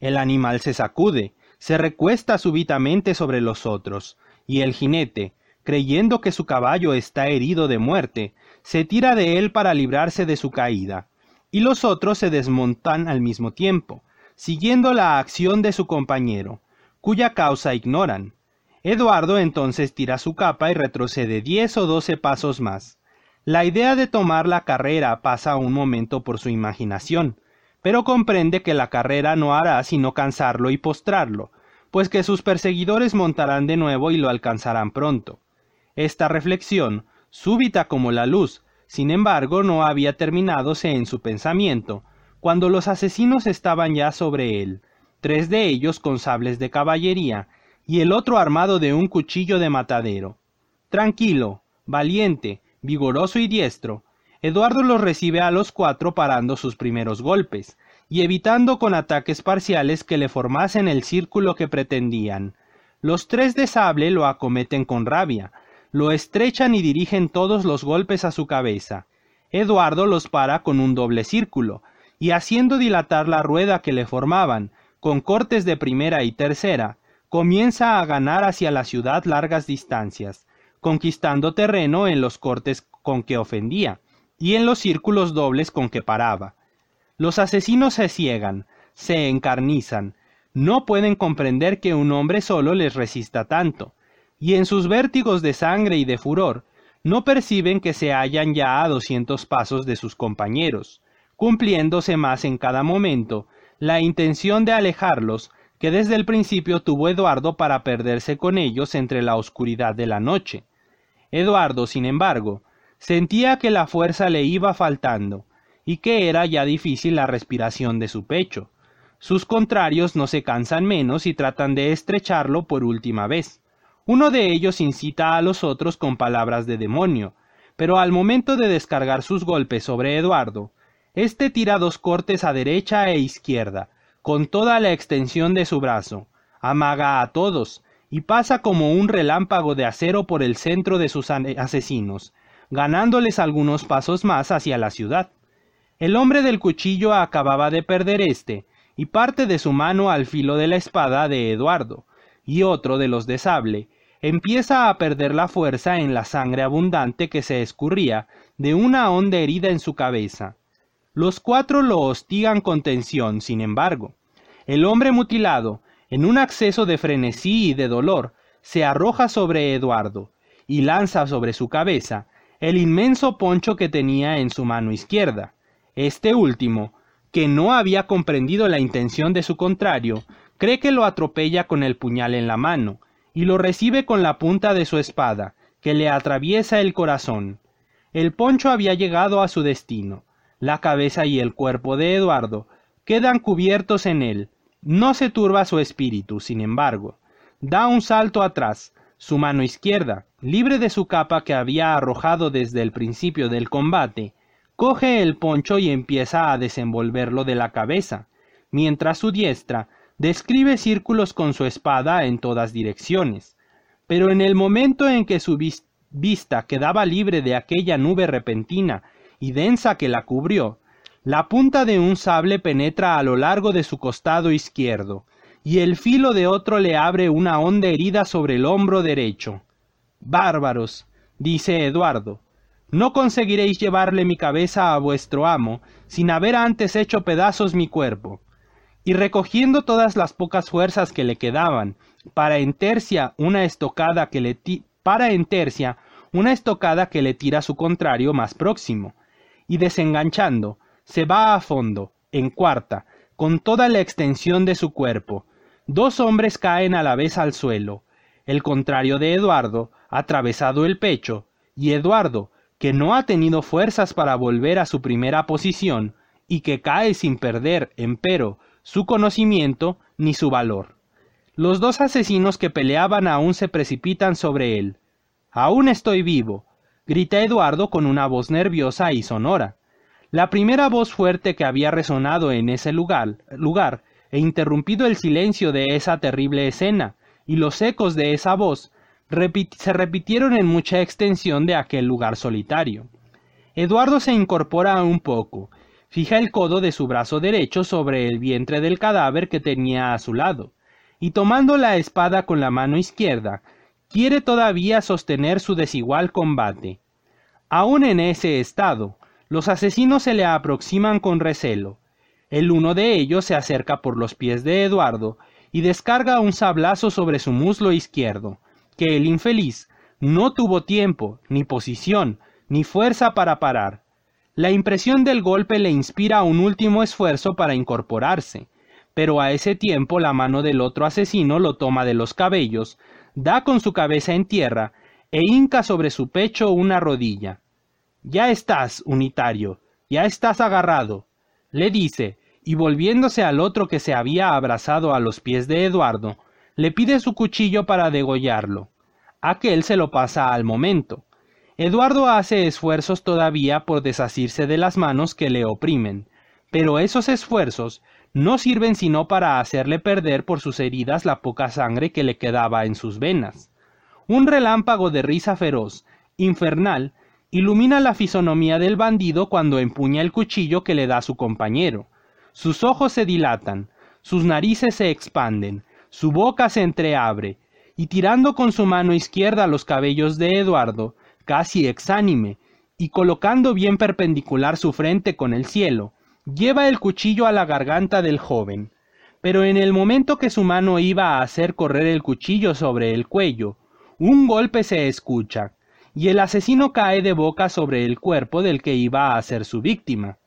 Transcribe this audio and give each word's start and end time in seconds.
El 0.00 0.16
animal 0.16 0.60
se 0.60 0.74
sacude, 0.74 1.34
se 1.58 1.78
recuesta 1.78 2.36
súbitamente 2.36 3.14
sobre 3.14 3.40
los 3.40 3.64
otros, 3.64 4.18
y 4.46 4.60
el 4.60 4.74
jinete, 4.74 5.32
creyendo 5.64 6.20
que 6.20 6.30
su 6.30 6.44
caballo 6.44 6.94
está 6.94 7.26
herido 7.28 7.66
de 7.66 7.78
muerte, 7.78 8.34
se 8.62 8.84
tira 8.84 9.14
de 9.14 9.38
él 9.38 9.50
para 9.50 9.74
librarse 9.74 10.26
de 10.26 10.36
su 10.36 10.50
caída, 10.50 11.08
y 11.50 11.60
los 11.60 11.84
otros 11.84 12.18
se 12.18 12.30
desmontan 12.30 13.08
al 13.08 13.20
mismo 13.20 13.52
tiempo, 13.52 14.02
siguiendo 14.36 14.92
la 14.92 15.18
acción 15.18 15.62
de 15.62 15.72
su 15.72 15.86
compañero, 15.86 16.60
cuya 17.00 17.34
causa 17.34 17.74
ignoran. 17.74 18.34
Eduardo 18.82 19.38
entonces 19.38 19.94
tira 19.94 20.18
su 20.18 20.34
capa 20.34 20.70
y 20.70 20.74
retrocede 20.74 21.40
diez 21.40 21.76
o 21.76 21.86
doce 21.86 22.16
pasos 22.16 22.60
más. 22.60 22.98
La 23.46 23.64
idea 23.64 23.96
de 23.96 24.06
tomar 24.06 24.46
la 24.46 24.64
carrera 24.64 25.22
pasa 25.22 25.56
un 25.56 25.72
momento 25.72 26.22
por 26.22 26.38
su 26.38 26.50
imaginación, 26.50 27.40
pero 27.82 28.04
comprende 28.04 28.62
que 28.62 28.74
la 28.74 28.88
carrera 28.88 29.36
no 29.36 29.54
hará 29.54 29.82
sino 29.84 30.14
cansarlo 30.14 30.70
y 30.70 30.78
postrarlo, 30.78 31.50
pues 31.90 32.08
que 32.08 32.22
sus 32.22 32.42
perseguidores 32.42 33.14
montarán 33.14 33.66
de 33.66 33.76
nuevo 33.76 34.10
y 34.10 34.16
lo 34.16 34.28
alcanzarán 34.28 34.90
pronto. 34.90 35.40
Esta 35.96 36.28
reflexión, 36.28 37.06
súbita 37.30 37.86
como 37.86 38.12
la 38.12 38.26
luz, 38.26 38.64
sin 38.86 39.10
embargo, 39.10 39.62
no 39.62 39.84
había 39.84 40.16
terminadose 40.16 40.90
en 40.90 41.06
su 41.06 41.20
pensamiento, 41.20 42.04
cuando 42.40 42.68
los 42.68 42.88
asesinos 42.88 43.46
estaban 43.46 43.94
ya 43.94 44.12
sobre 44.12 44.62
él, 44.62 44.82
tres 45.20 45.48
de 45.48 45.66
ellos 45.66 46.00
con 46.00 46.18
sables 46.18 46.58
de 46.58 46.70
caballería, 46.70 47.48
y 47.86 48.00
el 48.00 48.12
otro 48.12 48.38
armado 48.38 48.78
de 48.78 48.92
un 48.92 49.08
cuchillo 49.08 49.58
de 49.58 49.70
matadero. 49.70 50.38
Tranquilo, 50.90 51.62
valiente, 51.86 52.62
vigoroso 52.82 53.38
y 53.38 53.48
diestro, 53.48 54.04
Eduardo 54.42 54.82
los 54.82 55.00
recibe 55.00 55.40
a 55.40 55.50
los 55.50 55.72
cuatro 55.72 56.14
parando 56.14 56.58
sus 56.58 56.76
primeros 56.76 57.22
golpes, 57.22 57.78
y 58.10 58.20
evitando 58.20 58.78
con 58.78 58.92
ataques 58.92 59.40
parciales 59.40 60.04
que 60.04 60.18
le 60.18 60.28
formasen 60.28 60.86
el 60.86 61.02
círculo 61.02 61.54
que 61.54 61.66
pretendían. 61.66 62.54
Los 63.00 63.26
tres 63.26 63.54
de 63.54 63.66
sable 63.66 64.10
lo 64.10 64.26
acometen 64.26 64.84
con 64.84 65.06
rabia, 65.06 65.50
lo 65.94 66.10
estrechan 66.10 66.74
y 66.74 66.82
dirigen 66.82 67.28
todos 67.28 67.64
los 67.64 67.84
golpes 67.84 68.24
a 68.24 68.32
su 68.32 68.48
cabeza. 68.48 69.06
Eduardo 69.52 70.06
los 70.06 70.26
para 70.26 70.64
con 70.64 70.80
un 70.80 70.96
doble 70.96 71.22
círculo, 71.22 71.84
y 72.18 72.32
haciendo 72.32 72.78
dilatar 72.78 73.28
la 73.28 73.44
rueda 73.44 73.80
que 73.80 73.92
le 73.92 74.04
formaban, 74.04 74.72
con 74.98 75.20
cortes 75.20 75.64
de 75.64 75.76
primera 75.76 76.24
y 76.24 76.32
tercera, 76.32 76.98
comienza 77.28 78.00
a 78.00 78.06
ganar 78.06 78.42
hacia 78.42 78.72
la 78.72 78.82
ciudad 78.82 79.24
largas 79.24 79.68
distancias, 79.68 80.48
conquistando 80.80 81.54
terreno 81.54 82.08
en 82.08 82.20
los 82.20 82.38
cortes 82.38 82.84
con 83.02 83.22
que 83.22 83.38
ofendía 83.38 84.00
y 84.36 84.56
en 84.56 84.66
los 84.66 84.80
círculos 84.80 85.32
dobles 85.32 85.70
con 85.70 85.90
que 85.90 86.02
paraba. 86.02 86.56
Los 87.18 87.38
asesinos 87.38 87.94
se 87.94 88.08
ciegan, 88.08 88.66
se 88.94 89.28
encarnizan, 89.28 90.16
no 90.54 90.86
pueden 90.86 91.14
comprender 91.14 91.78
que 91.78 91.94
un 91.94 92.10
hombre 92.10 92.40
solo 92.40 92.74
les 92.74 92.94
resista 92.94 93.44
tanto, 93.44 93.94
y 94.38 94.54
en 94.54 94.66
sus 94.66 94.88
vértigos 94.88 95.42
de 95.42 95.52
sangre 95.52 95.96
y 95.96 96.04
de 96.04 96.18
furor, 96.18 96.64
no 97.02 97.24
perciben 97.24 97.80
que 97.80 97.92
se 97.92 98.12
hallan 98.12 98.54
ya 98.54 98.82
a 98.82 98.88
doscientos 98.88 99.46
pasos 99.46 99.86
de 99.86 99.96
sus 99.96 100.16
compañeros, 100.16 101.02
cumpliéndose 101.36 102.16
más 102.16 102.44
en 102.44 102.58
cada 102.58 102.82
momento 102.82 103.46
la 103.78 104.00
intención 104.00 104.64
de 104.64 104.72
alejarlos 104.72 105.50
que 105.78 105.90
desde 105.90 106.14
el 106.14 106.24
principio 106.24 106.80
tuvo 106.80 107.08
Eduardo 107.08 107.56
para 107.56 107.84
perderse 107.84 108.38
con 108.38 108.56
ellos 108.56 108.94
entre 108.94 109.22
la 109.22 109.36
oscuridad 109.36 109.94
de 109.94 110.06
la 110.06 110.20
noche. 110.20 110.64
Eduardo, 111.30 111.86
sin 111.86 112.06
embargo, 112.06 112.62
sentía 112.98 113.58
que 113.58 113.70
la 113.70 113.86
fuerza 113.86 114.30
le 114.30 114.44
iba 114.44 114.72
faltando, 114.72 115.44
y 115.84 115.98
que 115.98 116.28
era 116.28 116.46
ya 116.46 116.64
difícil 116.64 117.16
la 117.16 117.26
respiración 117.26 117.98
de 117.98 118.08
su 118.08 118.26
pecho. 118.26 118.70
Sus 119.18 119.44
contrarios 119.44 120.16
no 120.16 120.26
se 120.26 120.42
cansan 120.42 120.84
menos 120.84 121.26
y 121.26 121.34
tratan 121.34 121.74
de 121.74 121.92
estrecharlo 121.92 122.66
por 122.66 122.84
última 122.84 123.26
vez. 123.26 123.60
Uno 124.06 124.30
de 124.30 124.52
ellos 124.52 124.82
incita 124.82 125.34
a 125.34 125.40
los 125.40 125.64
otros 125.64 125.96
con 125.96 126.18
palabras 126.18 126.66
de 126.66 126.76
demonio, 126.76 127.32
pero 127.74 127.98
al 127.98 128.12
momento 128.12 128.58
de 128.58 128.68
descargar 128.68 129.22
sus 129.22 129.44
golpes 129.44 129.84
sobre 129.84 130.18
Eduardo, 130.18 130.72
éste 131.14 131.48
tira 131.48 131.78
dos 131.78 131.96
cortes 131.96 132.44
a 132.44 132.52
derecha 132.52 133.08
e 133.08 133.18
izquierda, 133.18 133.88
con 134.20 134.46
toda 134.46 134.78
la 134.78 134.92
extensión 134.92 135.54
de 135.54 135.64
su 135.64 135.80
brazo, 135.80 136.26
amaga 136.60 137.22
a 137.22 137.32
todos, 137.32 137.82
y 138.10 138.20
pasa 138.20 138.60
como 138.60 138.92
un 138.92 139.08
relámpago 139.08 139.74
de 139.74 139.86
acero 139.86 140.24
por 140.24 140.42
el 140.42 140.56
centro 140.56 140.98
de 140.98 141.08
sus 141.08 141.30
asesinos, 141.30 142.34
ganándoles 142.70 143.38
algunos 143.38 143.86
pasos 143.86 144.22
más 144.22 144.50
hacia 144.50 144.76
la 144.76 144.90
ciudad. 144.90 145.30
El 145.98 146.16
hombre 146.16 146.42
del 146.42 146.58
cuchillo 146.58 147.14
acababa 147.14 147.70
de 147.70 147.82
perder 147.82 148.20
este, 148.20 148.66
y 148.96 149.06
parte 149.06 149.46
de 149.46 149.58
su 149.58 149.72
mano 149.72 150.10
al 150.10 150.26
filo 150.26 150.56
de 150.56 150.66
la 150.66 150.76
espada 150.76 151.26
de 151.28 151.52
Eduardo, 151.52 152.04
y 152.44 152.62
otro 152.62 152.98
de 152.98 153.08
los 153.08 153.26
de 153.26 153.38
sable, 153.38 153.88
empieza 154.26 154.88
a 154.88 154.96
perder 154.96 155.34
la 155.34 155.48
fuerza 155.48 155.98
en 155.98 156.14
la 156.14 156.24
sangre 156.24 156.62
abundante 156.62 157.28
que 157.28 157.42
se 157.42 157.60
escurría 157.60 158.26
de 158.56 158.74
una 158.74 159.10
honda 159.10 159.36
herida 159.36 159.68
en 159.68 159.80
su 159.80 159.94
cabeza. 159.94 160.56
Los 161.12 161.40
cuatro 161.40 161.82
lo 161.82 162.00
hostigan 162.00 162.62
con 162.62 162.80
tensión, 162.80 163.42
sin 163.42 163.60
embargo. 163.60 164.14
El 164.64 164.86
hombre 164.86 165.12
mutilado, 165.12 165.82
en 166.08 166.24
un 166.24 166.38
acceso 166.38 166.86
de 166.86 166.96
frenesí 166.96 167.68
y 167.68 167.74
de 167.74 167.86
dolor, 167.86 168.32
se 168.62 168.82
arroja 168.82 169.28
sobre 169.28 169.74
Eduardo, 169.74 170.30
y 170.66 170.80
lanza 170.80 171.26
sobre 171.26 171.52
su 171.52 171.68
cabeza 171.68 172.26
el 172.60 172.78
inmenso 172.78 173.36
poncho 173.36 173.76
que 173.76 173.90
tenía 173.90 174.38
en 174.38 174.48
su 174.48 174.64
mano 174.64 174.90
izquierda. 174.90 175.52
Este 175.96 176.34
último, 176.34 176.94
que 177.30 177.46
no 177.46 177.74
había 177.74 178.06
comprendido 178.06 178.68
la 178.68 178.78
intención 178.78 179.34
de 179.34 179.42
su 179.42 179.58
contrario, 179.58 180.22
cree 180.56 180.80
que 180.80 180.92
lo 180.92 181.04
atropella 181.04 181.64
con 181.64 181.82
el 181.82 181.98
puñal 181.98 182.32
en 182.32 182.46
la 182.46 182.56
mano, 182.56 183.00
y 183.34 183.44
lo 183.44 183.58
recibe 183.58 184.06
con 184.06 184.22
la 184.22 184.38
punta 184.38 184.72
de 184.72 184.86
su 184.86 184.96
espada, 184.96 185.54
que 185.80 185.92
le 185.92 186.08
atraviesa 186.08 186.80
el 186.80 186.94
corazón. 186.94 187.58
El 188.12 188.32
poncho 188.32 188.70
había 188.70 188.94
llegado 188.94 189.42
a 189.42 189.48
su 189.48 189.62
destino. 189.62 190.24
La 190.60 190.78
cabeza 190.78 191.26
y 191.26 191.40
el 191.40 191.52
cuerpo 191.52 191.96
de 191.96 192.14
Eduardo 192.14 192.68
quedan 193.04 193.40
cubiertos 193.40 194.06
en 194.06 194.22
él, 194.22 194.48
no 194.80 195.14
se 195.14 195.30
turba 195.30 195.64
su 195.64 195.78
espíritu, 195.78 196.40
sin 196.40 196.60
embargo. 196.60 197.18
da 197.60 197.86
un 197.86 198.02
salto 198.02 198.42
atrás, 198.42 198.92
su 199.16 199.38
mano 199.38 199.62
izquierda, 199.62 200.26
libre 200.42 200.78
de 200.78 200.90
su 200.90 201.06
capa 201.06 201.42
que 201.42 201.54
había 201.54 201.96
arrojado 201.96 202.50
desde 202.50 202.82
el 202.82 202.92
principio 202.92 203.48
del 203.48 203.70
combate, 203.70 204.34
coge 204.76 205.22
el 205.22 205.38
poncho 205.38 205.78
y 205.78 205.88
empieza 205.88 206.52
a 206.52 206.58
desenvolverlo 206.58 207.44
de 207.44 207.54
la 207.54 207.72
cabeza, 207.72 208.28
mientras 208.70 209.16
su 209.18 209.32
diestra 209.32 209.88
describe 210.18 210.76
círculos 210.76 211.32
con 211.32 211.54
su 211.54 211.64
espada 211.64 212.24
en 212.24 212.38
todas 212.38 212.72
direcciones. 212.72 213.56
Pero 214.06 214.30
en 214.30 214.40
el 214.40 214.54
momento 214.54 215.08
en 215.08 215.24
que 215.24 215.40
su 215.40 215.58
vista 216.10 216.66
quedaba 216.66 217.06
libre 217.06 217.42
de 217.42 217.56
aquella 217.56 217.98
nube 217.98 218.26
repentina 218.26 219.02
y 219.40 219.52
densa 219.52 219.96
que 219.96 220.08
la 220.08 220.24
cubrió, 220.24 220.78
la 221.24 221.48
punta 221.48 221.84
de 221.84 221.98
un 221.98 222.16
sable 222.16 222.58
penetra 222.58 223.16
a 223.18 223.22
lo 223.22 223.36
largo 223.36 223.72
de 223.72 223.82
su 223.82 223.98
costado 223.98 224.52
izquierdo, 224.52 225.24
y 225.62 225.78
el 225.78 225.96
filo 225.96 226.34
de 226.34 226.46
otro 226.46 226.78
le 226.78 226.96
abre 226.96 227.30
una 227.30 227.58
honda 227.58 227.88
herida 227.88 228.26
sobre 228.26 228.56
el 228.56 228.66
hombro 228.66 229.02
derecho. 229.02 229.62
Bárbaros, 230.20 231.06
dice 231.38 231.86
Eduardo, 231.86 232.40
no 232.90 233.14
conseguiréis 233.14 233.78
llevarle 233.78 234.26
mi 234.26 234.36
cabeza 234.36 234.94
a 234.94 234.98
vuestro 234.98 235.46
amo 235.46 235.80
sin 236.06 236.30
haber 236.30 236.54
antes 236.54 236.94
hecho 236.94 237.22
pedazos 237.22 237.74
mi 237.74 237.88
cuerpo. 237.88 238.40
Y 239.04 239.12
recogiendo 239.12 239.82
todas 239.82 240.16
las 240.16 240.32
pocas 240.32 240.70
fuerzas 240.70 241.12
que 241.12 241.24
le 241.24 241.36
quedaban, 241.36 241.96
para 242.32 242.58
entercia 242.58 243.34
una 243.36 243.64
estocada 243.64 244.30
que 244.30 244.40
le 244.40 244.58
para 245.02 245.32
entercia 245.32 245.98
una 246.32 246.52
estocada 246.52 247.10
que 247.10 247.22
le 247.22 247.34
tira 247.34 247.62
su 247.62 247.76
contrario 247.76 248.32
más 248.32 248.54
próximo, 248.54 249.14
y 249.68 249.76
desenganchando, 249.76 250.78
se 251.04 251.26
va 251.26 251.54
a 251.54 251.60
fondo, 251.60 252.12
en 252.32 252.50
cuarta, 252.50 253.04
con 253.36 253.60
toda 253.60 253.88
la 253.88 254.00
extensión 254.00 254.64
de 254.64 254.74
su 254.74 254.92
cuerpo, 254.92 255.44
Dos 255.86 256.18
hombres 256.18 256.56
caen 256.56 256.94
a 256.94 257.02
la 257.02 257.14
vez 257.14 257.36
al 257.36 257.52
suelo, 257.52 258.04
el 258.46 258.62
contrario 258.62 259.18
de 259.18 259.34
Eduardo, 259.34 259.90
atravesado 260.08 260.86
el 260.86 260.98
pecho, 260.98 261.46
y 261.76 261.92
Eduardo, 261.92 262.50
que 262.78 262.94
no 262.94 263.14
ha 263.14 263.24
tenido 263.26 263.60
fuerzas 263.60 264.14
para 264.14 264.34
volver 264.34 264.78
a 264.78 264.86
su 264.86 265.02
primera 265.02 265.44
posición, 265.44 266.14
y 266.48 266.60
que 266.60 266.80
cae 266.80 267.12
sin 267.12 267.36
perder, 267.36 267.92
empero, 267.98 268.58
su 268.84 269.06
conocimiento 269.06 269.98
ni 270.18 270.34
su 270.34 270.50
valor. 270.50 270.94
Los 271.56 271.80
dos 271.80 272.00
asesinos 272.00 272.58
que 272.58 272.70
peleaban 272.70 273.26
aún 273.26 273.54
se 273.54 273.66
precipitan 273.66 274.36
sobre 274.36 274.78
él. 274.78 274.98
Aún 275.50 275.88
estoy 275.88 276.22
vivo, 276.22 276.66
grita 277.06 277.42
Eduardo 277.42 277.90
con 277.90 278.06
una 278.06 278.26
voz 278.26 278.50
nerviosa 278.50 279.12
y 279.12 279.22
sonora. 279.22 279.76
La 280.30 280.50
primera 280.50 280.88
voz 280.88 281.12
fuerte 281.12 281.56
que 281.56 281.64
había 281.64 281.90
resonado 281.90 282.52
en 282.52 282.68
ese 282.68 282.92
lugar, 282.92 283.38
lugar 283.50 284.04
e 284.30 284.38
interrumpido 284.38 285.06
el 285.06 285.16
silencio 285.16 285.72
de 285.72 285.96
esa 285.96 286.18
terrible 286.18 286.68
escena, 286.68 287.14
y 287.46 287.56
los 287.56 287.80
ecos 287.80 288.14
de 288.14 288.34
esa 288.34 288.54
voz 288.54 288.92
se 289.78 289.92
repitieron 289.92 290.56
en 290.56 290.66
mucha 290.66 291.00
extensión 291.00 291.66
de 291.66 291.74
aquel 291.74 292.04
lugar 292.04 292.36
solitario. 292.36 293.06
Eduardo 293.74 294.20
se 294.20 294.32
incorpora 294.32 295.02
un 295.02 295.20
poco, 295.20 295.70
fija 296.14 296.38
el 296.38 296.52
codo 296.52 296.80
de 296.80 296.92
su 296.92 297.08
brazo 297.08 297.40
derecho 297.40 297.82
sobre 297.82 298.28
el 298.28 298.38
vientre 298.38 298.80
del 298.80 299.00
cadáver 299.00 299.48
que 299.48 299.58
tenía 299.58 300.14
a 300.14 300.20
su 300.20 300.32
lado, 300.32 300.70
y 301.18 301.32
tomando 301.32 301.76
la 301.76 301.96
espada 301.96 302.46
con 302.46 302.60
la 302.60 302.70
mano 302.70 302.96
izquierda, 302.96 303.62
quiere 304.08 304.40
todavía 304.40 305.00
sostener 305.00 305.58
su 305.58 305.74
desigual 305.74 306.30
combate. 306.30 307.00
Aún 307.68 308.04
en 308.04 308.20
ese 308.20 308.60
estado, 308.60 309.18
los 309.48 309.66
asesinos 309.66 310.22
se 310.22 310.34
le 310.34 310.44
aproximan 310.44 311.18
con 311.18 311.40
recelo, 311.40 311.98
el 312.48 312.70
uno 312.70 312.94
de 312.94 313.14
ellos 313.14 313.44
se 313.44 313.56
acerca 313.56 314.00
por 314.00 314.16
los 314.16 314.36
pies 314.36 314.62
de 314.62 314.84
Eduardo 314.84 315.36
y 315.72 315.80
descarga 315.80 316.38
un 316.38 316.52
sablazo 316.52 317.10
sobre 317.10 317.40
su 317.40 317.50
muslo 317.50 317.90
izquierdo, 317.90 318.60
que 318.96 319.16
el 319.16 319.26
infeliz 319.26 319.88
no 320.20 320.54
tuvo 320.54 320.84
tiempo, 320.84 321.40
ni 321.48 321.64
posición, 321.64 322.38
ni 322.68 322.84
fuerza 322.84 323.34
para 323.34 323.58
parar. 323.58 324.03
La 324.56 324.70
impresión 324.70 325.24
del 325.24 325.42
golpe 325.42 325.80
le 325.80 325.90
inspira 325.90 326.44
un 326.44 326.60
último 326.60 327.02
esfuerzo 327.02 327.56
para 327.56 327.74
incorporarse, 327.74 328.68
pero 329.12 329.40
a 329.40 329.50
ese 329.50 329.74
tiempo 329.74 330.20
la 330.20 330.32
mano 330.32 330.62
del 330.62 330.80
otro 330.80 331.06
asesino 331.06 331.58
lo 331.58 331.76
toma 331.76 332.04
de 332.04 332.14
los 332.14 332.34
cabellos, 332.34 332.96
da 333.34 333.64
con 333.64 333.80
su 333.80 333.92
cabeza 333.92 334.32
en 334.32 334.44
tierra 334.44 334.92
e 335.32 335.40
hinca 335.42 335.82
sobre 335.82 336.10
su 336.10 336.28
pecho 336.28 336.70
una 336.70 337.00
rodilla. 337.00 337.60
Ya 338.22 338.50
estás, 338.52 339.02
unitario, 339.06 339.80
ya 340.08 340.24
estás 340.24 340.60
agarrado, 340.60 341.26
le 341.72 341.90
dice, 341.90 342.38
y 342.62 342.76
volviéndose 342.76 343.42
al 343.42 343.58
otro 343.58 343.88
que 343.88 343.98
se 343.98 344.14
había 344.14 344.54
abrazado 344.54 345.14
a 345.14 345.18
los 345.18 345.40
pies 345.40 345.66
de 345.66 345.84
Eduardo, 345.84 346.36
le 346.76 346.92
pide 346.92 347.18
su 347.18 347.34
cuchillo 347.34 347.86
para 347.86 348.12
degollarlo. 348.12 348.88
Aquel 349.40 349.82
se 349.82 349.96
lo 349.96 350.12
pasa 350.12 350.54
al 350.54 350.62
momento. 350.62 351.24
Eduardo 351.76 352.28
hace 352.28 352.68
esfuerzos 352.68 353.24
todavía 353.24 353.80
por 353.80 354.00
desasirse 354.02 354.68
de 354.68 354.78
las 354.78 354.96
manos 354.96 355.34
que 355.34 355.50
le 355.50 355.64
oprimen, 355.64 356.28
pero 356.70 357.00
esos 357.00 357.28
esfuerzos 357.28 358.00
no 358.32 358.58
sirven 358.58 358.94
sino 358.94 359.26
para 359.26 359.58
hacerle 359.58 359.98
perder 359.98 360.44
por 360.44 360.60
sus 360.60 360.78
heridas 360.78 361.24
la 361.24 361.40
poca 361.40 361.70
sangre 361.70 362.12
que 362.12 362.22
le 362.22 362.38
quedaba 362.38 362.84
en 362.84 362.94
sus 362.94 363.18
venas. 363.18 363.72
Un 364.28 364.46
relámpago 364.46 365.10
de 365.10 365.22
risa 365.22 365.56
feroz, 365.56 366.04
infernal, 366.36 367.12
ilumina 367.50 367.98
la 367.98 368.14
fisonomía 368.14 368.78
del 368.78 368.94
bandido 368.94 369.48
cuando 369.48 369.80
empuña 369.80 370.22
el 370.22 370.30
cuchillo 370.30 370.84
que 370.84 370.94
le 370.94 371.08
da 371.08 371.22
su 371.22 371.34
compañero. 371.34 372.06
Sus 372.52 372.84
ojos 372.84 373.12
se 373.12 373.26
dilatan, 373.26 373.88
sus 374.22 374.44
narices 374.44 374.94
se 374.94 375.10
expanden, 375.10 375.82
su 376.08 376.30
boca 376.30 376.68
se 376.68 376.82
entreabre, 376.82 377.58
y 377.96 378.06
tirando 378.06 378.54
con 378.54 378.70
su 378.70 378.86
mano 378.86 379.12
izquierda 379.12 379.66
los 379.66 379.84
cabellos 379.84 380.38
de 380.38 380.60
Eduardo, 380.60 381.16
casi 381.44 381.86
exánime, 381.86 382.58
y 382.96 383.08
colocando 383.08 383.74
bien 383.74 383.96
perpendicular 383.96 384.76
su 384.76 384.92
frente 384.92 385.36
con 385.36 385.52
el 385.52 385.66
cielo, 385.66 386.12
lleva 386.44 386.88
el 386.88 386.98
cuchillo 386.98 387.46
a 387.46 387.52
la 387.52 387.64
garganta 387.64 388.22
del 388.22 388.38
joven. 388.38 388.90
Pero 389.40 389.64
en 389.64 389.76
el 389.76 389.92
momento 389.92 390.38
que 390.38 390.50
su 390.50 390.64
mano 390.64 390.98
iba 390.98 391.36
a 391.38 391.42
hacer 391.42 391.74
correr 391.74 392.06
el 392.06 392.22
cuchillo 392.22 392.74
sobre 392.74 393.12
el 393.12 393.26
cuello, 393.26 393.76
un 394.18 394.46
golpe 394.46 394.84
se 394.84 395.08
escucha, 395.08 395.72
y 396.14 396.28
el 396.28 396.38
asesino 396.38 396.92
cae 396.92 397.20
de 397.22 397.32
boca 397.32 397.68
sobre 397.68 398.04
el 398.04 398.20
cuerpo 398.20 398.62
del 398.62 398.80
que 398.80 398.94
iba 398.94 399.36
a 399.36 399.42
ser 399.42 399.64
su 399.64 399.82
víctima. 399.82 400.38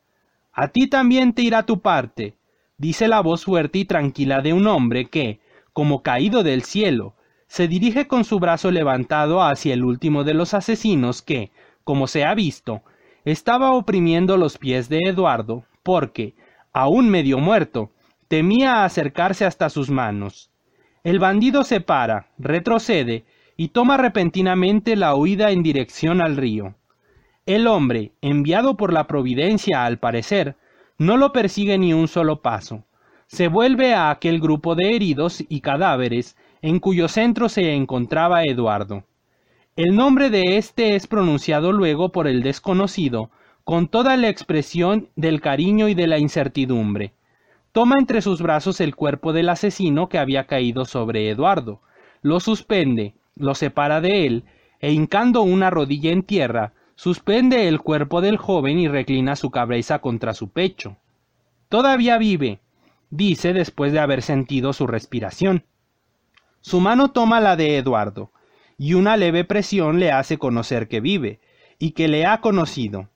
A 0.52 0.68
ti 0.68 0.88
también 0.88 1.34
te 1.34 1.42
irá 1.42 1.64
tu 1.64 1.80
parte, 1.80 2.34
dice 2.78 3.06
la 3.06 3.20
voz 3.20 3.44
fuerte 3.44 3.78
y 3.78 3.84
tranquila 3.84 4.40
de 4.40 4.52
un 4.52 4.66
hombre 4.66 5.04
que, 5.04 5.40
como 5.72 6.02
caído 6.02 6.42
del 6.42 6.62
cielo, 6.62 7.14
se 7.48 7.66
dirige 7.66 8.06
con 8.06 8.24
su 8.24 8.38
brazo 8.38 8.70
levantado 8.70 9.42
hacia 9.42 9.74
el 9.74 9.82
último 9.82 10.22
de 10.22 10.34
los 10.34 10.54
asesinos 10.54 11.22
que, 11.22 11.50
como 11.82 12.06
se 12.06 12.24
ha 12.24 12.34
visto, 12.34 12.82
estaba 13.24 13.72
oprimiendo 13.72 14.36
los 14.36 14.58
pies 14.58 14.88
de 14.88 15.00
Eduardo, 15.06 15.64
porque, 15.82 16.34
aún 16.72 17.08
medio 17.08 17.38
muerto, 17.38 17.90
temía 18.28 18.84
acercarse 18.84 19.46
hasta 19.46 19.70
sus 19.70 19.90
manos. 19.90 20.50
El 21.02 21.18
bandido 21.18 21.64
se 21.64 21.80
para, 21.80 22.28
retrocede 22.38 23.24
y 23.56 23.68
toma 23.68 23.96
repentinamente 23.96 24.94
la 24.94 25.14
huida 25.14 25.50
en 25.50 25.62
dirección 25.62 26.20
al 26.20 26.36
río. 26.36 26.74
El 27.46 27.66
hombre, 27.66 28.12
enviado 28.20 28.76
por 28.76 28.92
la 28.92 29.06
providencia 29.06 29.86
al 29.86 29.98
parecer, 29.98 30.56
no 30.98 31.16
lo 31.16 31.32
persigue 31.32 31.78
ni 31.78 31.94
un 31.94 32.08
solo 32.08 32.42
paso. 32.42 32.84
Se 33.26 33.48
vuelve 33.48 33.94
a 33.94 34.10
aquel 34.10 34.38
grupo 34.38 34.74
de 34.74 34.94
heridos 34.94 35.42
y 35.48 35.60
cadáveres 35.60 36.36
en 36.62 36.80
cuyo 36.80 37.08
centro 37.08 37.48
se 37.48 37.74
encontraba 37.74 38.44
Eduardo. 38.44 39.04
El 39.76 39.94
nombre 39.94 40.30
de 40.30 40.56
éste 40.56 40.96
es 40.96 41.06
pronunciado 41.06 41.72
luego 41.72 42.10
por 42.10 42.26
el 42.26 42.42
desconocido, 42.42 43.30
con 43.64 43.88
toda 43.88 44.16
la 44.16 44.28
expresión 44.28 45.08
del 45.16 45.40
cariño 45.40 45.88
y 45.88 45.94
de 45.94 46.06
la 46.06 46.18
incertidumbre. 46.18 47.12
Toma 47.72 47.96
entre 47.98 48.22
sus 48.22 48.42
brazos 48.42 48.80
el 48.80 48.96
cuerpo 48.96 49.32
del 49.32 49.48
asesino 49.48 50.08
que 50.08 50.18
había 50.18 50.46
caído 50.46 50.84
sobre 50.84 51.30
Eduardo, 51.30 51.80
lo 52.22 52.40
suspende, 52.40 53.14
lo 53.36 53.54
separa 53.54 54.00
de 54.00 54.26
él, 54.26 54.44
e 54.80 54.92
hincando 54.92 55.42
una 55.42 55.70
rodilla 55.70 56.10
en 56.10 56.22
tierra, 56.22 56.72
Suspende 56.98 57.68
el 57.68 57.78
cuerpo 57.80 58.20
del 58.20 58.38
joven 58.38 58.80
y 58.80 58.88
reclina 58.88 59.36
su 59.36 59.52
cabeza 59.52 60.00
contra 60.00 60.34
su 60.34 60.48
pecho. 60.48 60.96
Todavía 61.68 62.18
vive, 62.18 62.58
dice 63.08 63.52
después 63.52 63.92
de 63.92 64.00
haber 64.00 64.20
sentido 64.20 64.72
su 64.72 64.88
respiración. 64.88 65.62
Su 66.60 66.80
mano 66.80 67.10
toma 67.10 67.40
la 67.40 67.56
de 67.56 67.78
Eduardo, 67.78 68.30
y 68.76 68.94
una 68.94 69.16
leve 69.16 69.44
presión 69.44 69.98
le 69.98 70.12
hace 70.12 70.38
conocer 70.38 70.88
que 70.88 71.00
vive, 71.00 71.40
y 71.78 71.92
que 71.92 72.08
le 72.08 72.26
ha 72.26 72.40
conocido. 72.40 73.08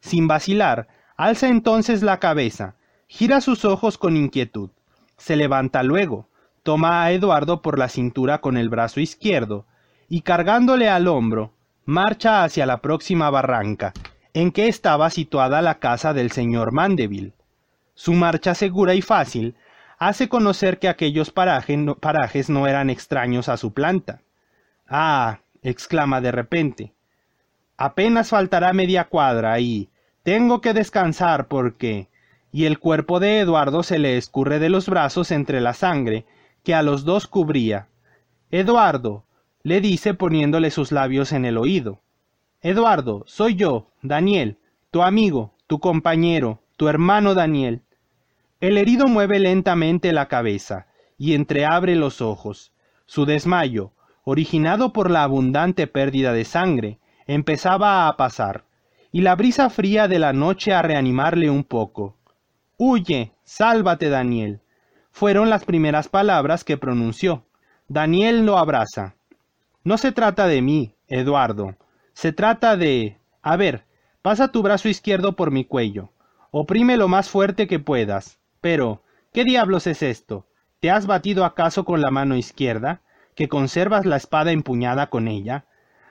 Sin 0.00 0.28
vacilar, 0.28 0.88
alza 1.16 1.48
entonces 1.48 2.02
la 2.02 2.18
cabeza, 2.18 2.76
gira 3.06 3.40
sus 3.40 3.64
ojos 3.64 3.98
con 3.98 4.16
inquietud, 4.16 4.70
se 5.16 5.36
levanta 5.36 5.82
luego, 5.82 6.28
toma 6.62 7.04
a 7.04 7.12
Eduardo 7.12 7.62
por 7.62 7.78
la 7.78 7.88
cintura 7.88 8.40
con 8.40 8.56
el 8.56 8.68
brazo 8.68 9.00
izquierdo, 9.00 9.66
y 10.08 10.22
cargándole 10.22 10.88
al 10.88 11.08
hombro, 11.08 11.52
marcha 11.84 12.44
hacia 12.44 12.66
la 12.66 12.78
próxima 12.78 13.30
barranca, 13.30 13.92
en 14.34 14.50
que 14.50 14.68
estaba 14.68 15.10
situada 15.10 15.62
la 15.62 15.78
casa 15.78 16.12
del 16.12 16.32
señor 16.32 16.72
Mandeville. 16.72 17.32
Su 17.94 18.12
marcha 18.14 18.54
segura 18.54 18.94
y 18.94 19.02
fácil 19.02 19.54
hace 20.08 20.28
conocer 20.28 20.80
que 20.80 20.88
aquellos 20.88 21.30
parajes 21.30 22.50
no 22.50 22.66
eran 22.66 22.90
extraños 22.90 23.48
a 23.48 23.56
su 23.56 23.72
planta. 23.72 24.20
Ah, 24.88 25.38
exclama 25.62 26.20
de 26.20 26.32
repente. 26.32 26.92
Apenas 27.76 28.30
faltará 28.30 28.72
media 28.72 29.04
cuadra 29.04 29.60
y 29.60 29.90
tengo 30.24 30.60
que 30.60 30.74
descansar 30.74 31.46
porque. 31.46 32.08
y 32.50 32.64
el 32.64 32.80
cuerpo 32.80 33.20
de 33.20 33.38
Eduardo 33.38 33.84
se 33.84 34.00
le 34.00 34.18
escurre 34.18 34.58
de 34.58 34.70
los 34.70 34.88
brazos 34.88 35.30
entre 35.30 35.60
la 35.60 35.72
sangre 35.72 36.26
que 36.64 36.74
a 36.74 36.82
los 36.82 37.04
dos 37.04 37.28
cubría. 37.28 37.86
Eduardo, 38.50 39.24
le 39.62 39.80
dice 39.80 40.14
poniéndole 40.14 40.72
sus 40.72 40.90
labios 40.90 41.30
en 41.32 41.44
el 41.44 41.56
oído. 41.56 42.00
Eduardo, 42.60 43.22
soy 43.26 43.54
yo, 43.54 43.86
Daniel, 44.02 44.58
tu 44.90 45.02
amigo, 45.02 45.54
tu 45.68 45.78
compañero, 45.78 46.60
tu 46.76 46.88
hermano 46.88 47.34
Daniel. 47.34 47.82
El 48.62 48.78
herido 48.78 49.08
mueve 49.08 49.40
lentamente 49.40 50.12
la 50.12 50.28
cabeza 50.28 50.86
y 51.18 51.34
entreabre 51.34 51.96
los 51.96 52.20
ojos. 52.20 52.72
Su 53.06 53.26
desmayo, 53.26 53.90
originado 54.22 54.92
por 54.92 55.10
la 55.10 55.24
abundante 55.24 55.88
pérdida 55.88 56.32
de 56.32 56.44
sangre, 56.44 57.00
empezaba 57.26 58.06
a 58.06 58.16
pasar, 58.16 58.64
y 59.10 59.22
la 59.22 59.34
brisa 59.34 59.68
fría 59.68 60.06
de 60.06 60.20
la 60.20 60.32
noche 60.32 60.72
a 60.72 60.80
reanimarle 60.80 61.50
un 61.50 61.64
poco. 61.64 62.16
Huye, 62.78 63.32
sálvate, 63.42 64.08
Daniel. 64.08 64.60
Fueron 65.10 65.50
las 65.50 65.64
primeras 65.64 66.06
palabras 66.08 66.62
que 66.62 66.76
pronunció. 66.76 67.44
Daniel 67.88 68.46
lo 68.46 68.58
abraza. 68.58 69.16
No 69.82 69.98
se 69.98 70.12
trata 70.12 70.46
de 70.46 70.62
mí, 70.62 70.94
Eduardo. 71.08 71.74
Se 72.12 72.32
trata 72.32 72.76
de... 72.76 73.18
A 73.42 73.56
ver, 73.56 73.82
pasa 74.22 74.52
tu 74.52 74.62
brazo 74.62 74.88
izquierdo 74.88 75.34
por 75.34 75.50
mi 75.50 75.64
cuello. 75.64 76.12
Oprime 76.52 76.96
lo 76.96 77.08
más 77.08 77.28
fuerte 77.28 77.66
que 77.66 77.80
puedas. 77.80 78.38
Pero, 78.62 79.02
¿qué 79.34 79.44
diablos 79.44 79.86
es 79.86 80.02
esto? 80.02 80.46
¿Te 80.80 80.90
has 80.90 81.06
batido 81.06 81.44
acaso 81.44 81.84
con 81.84 82.00
la 82.00 82.10
mano 82.10 82.36
izquierda? 82.36 83.02
¿Que 83.34 83.48
conservas 83.48 84.06
la 84.06 84.16
espada 84.16 84.52
empuñada 84.52 85.10
con 85.10 85.28
ella? 85.28 85.66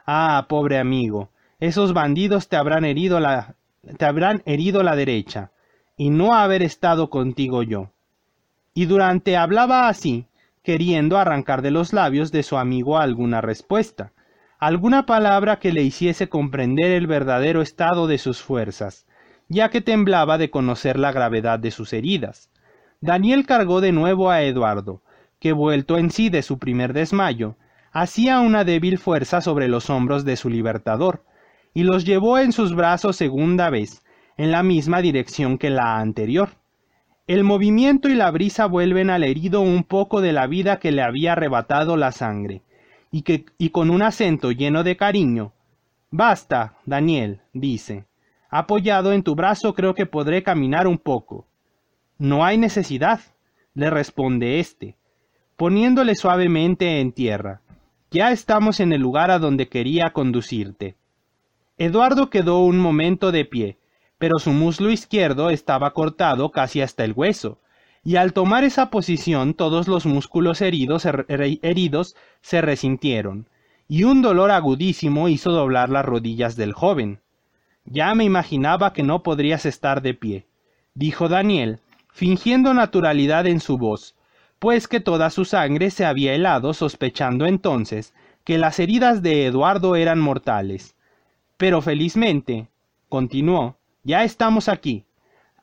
Ah, 0.06 0.46
pobre 0.50 0.78
amigo, 0.78 1.30
esos 1.60 1.94
bandidos 1.94 2.50
te 2.50 2.58
habrán 2.58 2.86
herido 2.86 3.20
la 3.20 3.56
te 3.98 4.06
habrán 4.06 4.44
herido 4.46 4.84
la 4.84 4.96
derecha, 4.96 5.52
y 5.98 6.10
no 6.10 6.36
haber 6.36 6.62
estado 6.62 7.10
contigo 7.10 7.64
yo. 7.64 7.90
Y 8.74 8.86
durante 8.86 9.38
hablaba 9.38 9.88
así, 9.88 10.28
queriendo 10.62 11.18
arrancar 11.18 11.62
de 11.62 11.72
los 11.72 11.94
labios 11.94 12.32
de 12.32 12.44
su 12.44 12.58
amigo 12.58 13.00
alguna 13.00 13.42
respuesta, 13.42 14.12
alguna 14.60 15.06
palabra 15.06 15.58
que 15.58 15.72
le 15.72 15.82
hiciese 15.82 16.30
comprender 16.30 16.92
el 16.92 17.08
verdadero 17.08 17.62
estado 17.62 18.06
de 18.08 18.20
sus 18.20 18.42
fuerzas, 18.42 19.08
ya 19.52 19.70
que 19.70 19.82
temblaba 19.82 20.38
de 20.38 20.50
conocer 20.50 20.98
la 20.98 21.12
gravedad 21.12 21.60
de 21.60 21.72
sus 21.72 21.92
heridas. 21.92 22.50
Daniel 23.02 23.46
cargó 23.46 23.82
de 23.82 23.92
nuevo 23.92 24.32
a 24.32 24.44
Eduardo, 24.44 25.02
que 25.40 25.52
vuelto 25.52 25.98
en 25.98 26.10
sí 26.10 26.30
de 26.30 26.42
su 26.42 26.58
primer 26.58 26.94
desmayo, 26.94 27.58
hacía 27.92 28.40
una 28.40 28.64
débil 28.64 28.98
fuerza 28.98 29.42
sobre 29.42 29.68
los 29.68 29.90
hombros 29.90 30.24
de 30.24 30.38
su 30.38 30.50
libertador, 30.50 31.26
y 31.74 31.84
los 31.84 32.06
llevó 32.06 32.40
en 32.40 32.54
sus 32.54 32.74
brazos 32.74 33.18
segunda 33.18 33.70
vez, 33.70 34.04
en 34.38 34.52
la 34.52 34.64
misma 34.64 35.02
dirección 35.02 35.58
que 35.58 35.70
la 35.70 36.00
anterior. 36.00 36.52
El 37.28 37.44
movimiento 37.44 38.08
y 38.08 38.16
la 38.16 38.32
brisa 38.32 38.68
vuelven 38.68 39.10
al 39.10 39.26
herido 39.26 39.60
un 39.60 39.84
poco 39.84 40.22
de 40.22 40.32
la 40.32 40.48
vida 40.48 40.80
que 40.80 40.94
le 40.94 41.02
había 41.02 41.34
arrebatado 41.34 41.98
la 41.98 42.14
sangre, 42.14 42.62
y, 43.12 43.24
que, 43.24 43.48
y 43.58 43.72
con 43.72 43.90
un 43.90 44.02
acento 44.02 44.54
lleno 44.54 44.86
de 44.86 44.96
cariño, 44.96 45.52
Basta, 46.10 46.78
Daniel, 46.86 47.42
dice. 47.52 48.06
Apoyado 48.54 49.14
en 49.14 49.24
tu 49.24 49.34
brazo 49.34 49.74
creo 49.74 49.96
que 49.96 50.06
podré 50.06 50.44
caminar 50.44 50.86
un 50.86 50.98
poco. 50.98 51.48
No 52.18 52.44
hay 52.44 52.58
necesidad, 52.58 53.22
le 53.74 53.90
responde 53.90 54.60
éste, 54.60 54.98
poniéndole 55.56 56.16
suavemente 56.16 57.00
en 57.00 57.14
tierra. 57.14 57.62
Ya 58.12 58.34
estamos 58.34 58.82
en 58.82 58.92
el 58.92 59.00
lugar 59.00 59.32
a 59.32 59.40
donde 59.40 59.70
quería 59.70 60.12
conducirte. 60.12 60.98
Eduardo 61.78 62.30
quedó 62.30 62.60
un 62.60 62.78
momento 62.78 63.32
de 63.32 63.46
pie, 63.46 63.78
pero 64.18 64.38
su 64.38 64.52
muslo 64.52 64.92
izquierdo 64.92 65.50
estaba 65.50 65.94
cortado 65.94 66.52
casi 66.52 66.82
hasta 66.82 67.06
el 67.06 67.14
hueso, 67.14 67.60
y 68.04 68.18
al 68.18 68.34
tomar 68.34 68.66
esa 68.66 68.90
posición 68.90 69.54
todos 69.54 69.88
los 69.88 70.06
músculos 70.06 70.60
heridos, 70.60 71.08
heridos 71.30 72.18
se 72.42 72.60
resintieron, 72.60 73.48
y 73.88 74.04
un 74.04 74.22
dolor 74.22 74.52
agudísimo 74.52 75.30
hizo 75.30 75.52
doblar 75.52 75.90
las 75.90 76.04
rodillas 76.04 76.58
del 76.58 76.74
joven. 76.74 77.22
Ya 77.86 78.14
me 78.16 78.24
imaginaba 78.24 78.94
que 78.94 79.04
no 79.04 79.24
podrías 79.24 79.66
estar 79.66 80.02
de 80.02 80.14
pie, 80.14 80.46
dijo 80.94 81.28
Daniel, 81.28 81.80
fingiendo 82.12 82.74
naturalidad 82.74 83.48
en 83.48 83.60
su 83.60 83.78
voz, 83.78 84.16
pues 84.60 84.88
que 84.88 85.00
toda 85.00 85.30
su 85.30 85.46
sangre 85.46 85.90
se 85.90 86.06
había 86.06 86.34
helado 86.34 86.74
sospechando 86.74 87.46
entonces 87.46 88.14
que 88.44 88.58
las 88.58 88.80
heridas 88.80 89.22
de 89.22 89.46
Eduardo 89.46 89.96
eran 89.96 90.20
mortales. 90.20 90.96
Pero 91.58 91.82
felizmente, 91.82 92.70
continuó, 93.10 93.78
ya 94.04 94.24
estamos 94.24 94.68
aquí, 94.68 95.06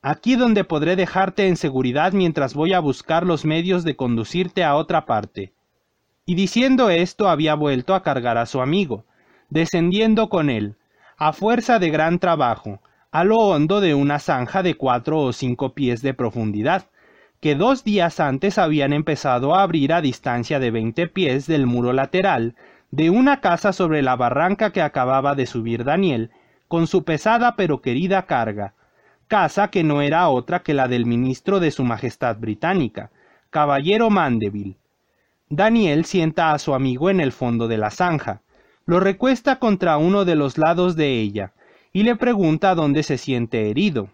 aquí 0.02 0.36
donde 0.36 0.64
podré 0.64 0.96
dejarte 0.96 1.48
en 1.48 1.56
seguridad 1.56 2.12
mientras 2.12 2.54
voy 2.54 2.72
a 2.72 2.80
buscar 2.80 3.26
los 3.26 3.44
medios 3.44 3.84
de 3.84 3.96
conducirte 3.96 4.64
a 4.64 4.74
otra 4.76 5.06
parte. 5.06 5.52
Y 6.24 6.34
diciendo 6.34 6.90
esto 6.90 7.28
había 7.28 7.54
vuelto 7.54 7.94
a 7.94 8.02
cargar 8.02 8.38
a 8.38 8.46
su 8.46 8.60
amigo, 8.60 9.04
descendiendo 9.48 10.28
con 10.28 10.50
él, 10.50 10.76
a 11.20 11.32
fuerza 11.32 11.80
de 11.80 11.90
gran 11.90 12.20
trabajo, 12.20 12.80
a 13.10 13.24
lo 13.24 13.38
hondo 13.38 13.80
de 13.80 13.92
una 13.92 14.20
zanja 14.20 14.62
de 14.62 14.76
cuatro 14.76 15.18
o 15.18 15.32
cinco 15.32 15.74
pies 15.74 16.00
de 16.00 16.14
profundidad, 16.14 16.86
que 17.40 17.56
dos 17.56 17.82
días 17.82 18.20
antes 18.20 18.56
habían 18.56 18.92
empezado 18.92 19.56
a 19.56 19.62
abrir 19.62 19.92
a 19.92 20.00
distancia 20.00 20.60
de 20.60 20.70
veinte 20.70 21.08
pies 21.08 21.48
del 21.48 21.66
muro 21.66 21.92
lateral 21.92 22.54
de 22.92 23.10
una 23.10 23.40
casa 23.40 23.72
sobre 23.72 24.00
la 24.00 24.14
barranca 24.14 24.70
que 24.70 24.80
acababa 24.80 25.34
de 25.34 25.46
subir 25.46 25.82
Daniel, 25.82 26.30
con 26.68 26.86
su 26.86 27.02
pesada 27.02 27.56
pero 27.56 27.82
querida 27.82 28.26
carga, 28.26 28.74
casa 29.26 29.70
que 29.70 29.82
no 29.82 30.02
era 30.02 30.28
otra 30.28 30.60
que 30.60 30.72
la 30.72 30.86
del 30.86 31.04
ministro 31.04 31.58
de 31.58 31.72
su 31.72 31.82
Majestad 31.82 32.36
Británica, 32.36 33.10
caballero 33.50 34.08
Mandeville. 34.08 34.76
Daniel 35.48 36.04
sienta 36.04 36.52
a 36.52 36.60
su 36.60 36.74
amigo 36.74 37.10
en 37.10 37.18
el 37.18 37.32
fondo 37.32 37.66
de 37.66 37.78
la 37.78 37.90
zanja, 37.90 38.42
lo 38.88 39.00
recuesta 39.00 39.58
contra 39.58 39.98
uno 39.98 40.24
de 40.24 40.34
los 40.34 40.56
lados 40.56 40.96
de 40.96 41.20
ella, 41.20 41.52
y 41.92 42.04
le 42.04 42.16
pregunta 42.16 42.74
dónde 42.74 43.02
se 43.02 43.18
siente 43.18 43.68
herido. 43.68 44.08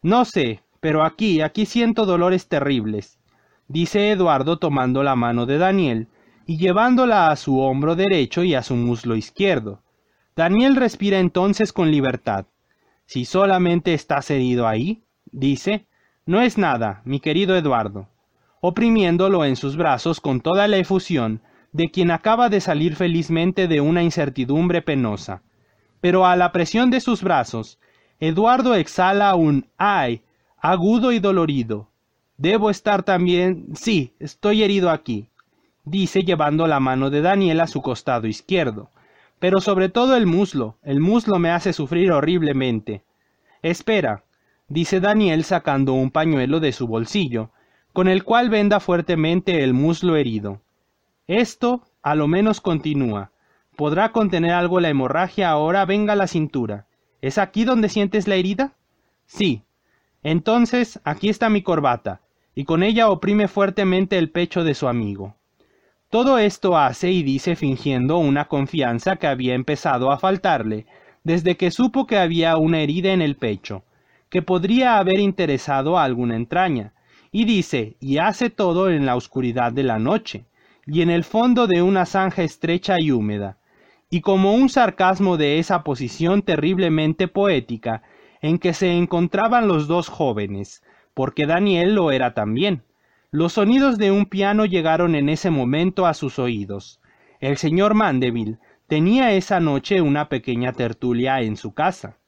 No 0.00 0.24
sé, 0.24 0.62
pero 0.78 1.02
aquí, 1.02 1.40
aquí 1.40 1.66
siento 1.66 2.06
dolores 2.06 2.46
terribles, 2.46 3.18
dice 3.66 4.12
Eduardo 4.12 4.60
tomando 4.60 5.02
la 5.02 5.16
mano 5.16 5.44
de 5.44 5.58
Daniel 5.58 6.06
y 6.46 6.56
llevándola 6.56 7.32
a 7.32 7.36
su 7.36 7.58
hombro 7.58 7.96
derecho 7.96 8.44
y 8.44 8.54
a 8.54 8.62
su 8.62 8.76
muslo 8.76 9.16
izquierdo. 9.16 9.82
Daniel 10.36 10.76
respira 10.76 11.18
entonces 11.18 11.72
con 11.72 11.90
libertad. 11.90 12.46
Si 13.06 13.24
solamente 13.24 13.92
estás 13.92 14.30
herido 14.30 14.68
ahí, 14.68 15.02
dice, 15.32 15.88
no 16.26 16.42
es 16.42 16.58
nada, 16.58 17.02
mi 17.04 17.18
querido 17.18 17.56
Eduardo, 17.56 18.08
oprimiéndolo 18.60 19.44
en 19.44 19.56
sus 19.56 19.76
brazos 19.76 20.20
con 20.20 20.40
toda 20.40 20.68
la 20.68 20.76
efusión 20.76 21.42
de 21.76 21.90
quien 21.90 22.10
acaba 22.10 22.48
de 22.48 22.62
salir 22.62 22.96
felizmente 22.96 23.68
de 23.68 23.82
una 23.82 24.02
incertidumbre 24.02 24.80
penosa. 24.80 25.42
Pero 26.00 26.24
a 26.24 26.34
la 26.34 26.50
presión 26.50 26.90
de 26.90 27.00
sus 27.02 27.22
brazos, 27.22 27.78
Eduardo 28.18 28.74
exhala 28.74 29.34
un 29.34 29.66
ay 29.76 30.22
agudo 30.56 31.12
y 31.12 31.18
dolorido. 31.18 31.90
Debo 32.38 32.70
estar 32.70 33.02
también. 33.02 33.66
sí, 33.74 34.14
estoy 34.18 34.62
herido 34.62 34.88
aquí, 34.88 35.28
dice 35.84 36.22
llevando 36.22 36.66
la 36.66 36.80
mano 36.80 37.10
de 37.10 37.20
Daniel 37.20 37.60
a 37.60 37.66
su 37.66 37.82
costado 37.82 38.26
izquierdo. 38.26 38.88
Pero 39.38 39.60
sobre 39.60 39.90
todo 39.90 40.16
el 40.16 40.24
muslo, 40.24 40.78
el 40.82 41.00
muslo 41.00 41.38
me 41.38 41.50
hace 41.50 41.74
sufrir 41.74 42.10
horriblemente. 42.10 43.02
Espera, 43.60 44.24
dice 44.66 44.98
Daniel 44.98 45.44
sacando 45.44 45.92
un 45.92 46.10
pañuelo 46.10 46.58
de 46.58 46.72
su 46.72 46.86
bolsillo, 46.86 47.50
con 47.92 48.08
el 48.08 48.24
cual 48.24 48.48
venda 48.48 48.80
fuertemente 48.80 49.62
el 49.62 49.74
muslo 49.74 50.16
herido. 50.16 50.62
Esto, 51.28 51.82
a 52.02 52.14
lo 52.14 52.28
menos 52.28 52.60
continúa. 52.60 53.32
¿Podrá 53.76 54.12
contener 54.12 54.52
algo 54.52 54.80
la 54.80 54.88
hemorragia 54.88 55.50
ahora? 55.50 55.84
Venga 55.84 56.14
la 56.14 56.26
cintura. 56.28 56.86
¿Es 57.20 57.38
aquí 57.38 57.64
donde 57.64 57.88
sientes 57.88 58.28
la 58.28 58.36
herida? 58.36 58.74
Sí, 59.26 59.64
entonces, 60.22 61.00
aquí 61.04 61.28
está 61.28 61.48
mi 61.50 61.62
corbata, 61.62 62.20
y 62.52 62.64
con 62.64 62.82
ella 62.82 63.10
oprime 63.10 63.46
fuertemente 63.46 64.18
el 64.18 64.30
pecho 64.30 64.64
de 64.64 64.74
su 64.74 64.88
amigo. 64.88 65.36
Todo 66.10 66.38
esto 66.38 66.76
hace 66.76 67.12
y 67.12 67.22
dice 67.22 67.54
fingiendo 67.54 68.18
una 68.18 68.46
confianza 68.46 69.16
que 69.16 69.28
había 69.28 69.54
empezado 69.54 70.10
a 70.10 70.18
faltarle 70.18 70.86
desde 71.22 71.56
que 71.56 71.70
supo 71.70 72.08
que 72.08 72.18
había 72.18 72.56
una 72.56 72.80
herida 72.80 73.12
en 73.12 73.22
el 73.22 73.36
pecho, 73.36 73.84
que 74.28 74.42
podría 74.42 74.98
haber 74.98 75.20
interesado 75.20 75.96
a 75.96 76.02
alguna 76.02 76.34
entraña, 76.34 76.92
y 77.30 77.44
dice 77.44 77.96
y 78.00 78.18
hace 78.18 78.50
todo 78.50 78.90
en 78.90 79.06
la 79.06 79.14
oscuridad 79.14 79.72
de 79.72 79.84
la 79.84 80.00
noche, 80.00 80.46
y 80.86 81.02
en 81.02 81.10
el 81.10 81.24
fondo 81.24 81.66
de 81.66 81.82
una 81.82 82.06
zanja 82.06 82.42
estrecha 82.42 82.96
y 83.00 83.10
húmeda, 83.10 83.58
y 84.08 84.20
como 84.20 84.54
un 84.54 84.68
sarcasmo 84.68 85.36
de 85.36 85.58
esa 85.58 85.82
posición 85.82 86.42
terriblemente 86.42 87.26
poética 87.26 88.02
en 88.40 88.58
que 88.58 88.72
se 88.72 88.92
encontraban 88.92 89.66
los 89.66 89.88
dos 89.88 90.08
jóvenes, 90.08 90.84
porque 91.14 91.46
Daniel 91.46 91.94
lo 91.94 92.12
era 92.12 92.34
también. 92.34 92.84
Los 93.32 93.54
sonidos 93.54 93.98
de 93.98 94.12
un 94.12 94.26
piano 94.26 94.64
llegaron 94.64 95.14
en 95.14 95.28
ese 95.28 95.50
momento 95.50 96.06
a 96.06 96.14
sus 96.14 96.38
oídos. 96.38 97.00
El 97.40 97.56
señor 97.56 97.94
Mandeville 97.94 98.58
tenía 98.86 99.32
esa 99.32 99.58
noche 99.58 100.00
una 100.00 100.28
pequeña 100.28 100.72
tertulia 100.72 101.40
en 101.40 101.56
su 101.56 101.74
casa. 101.74 102.18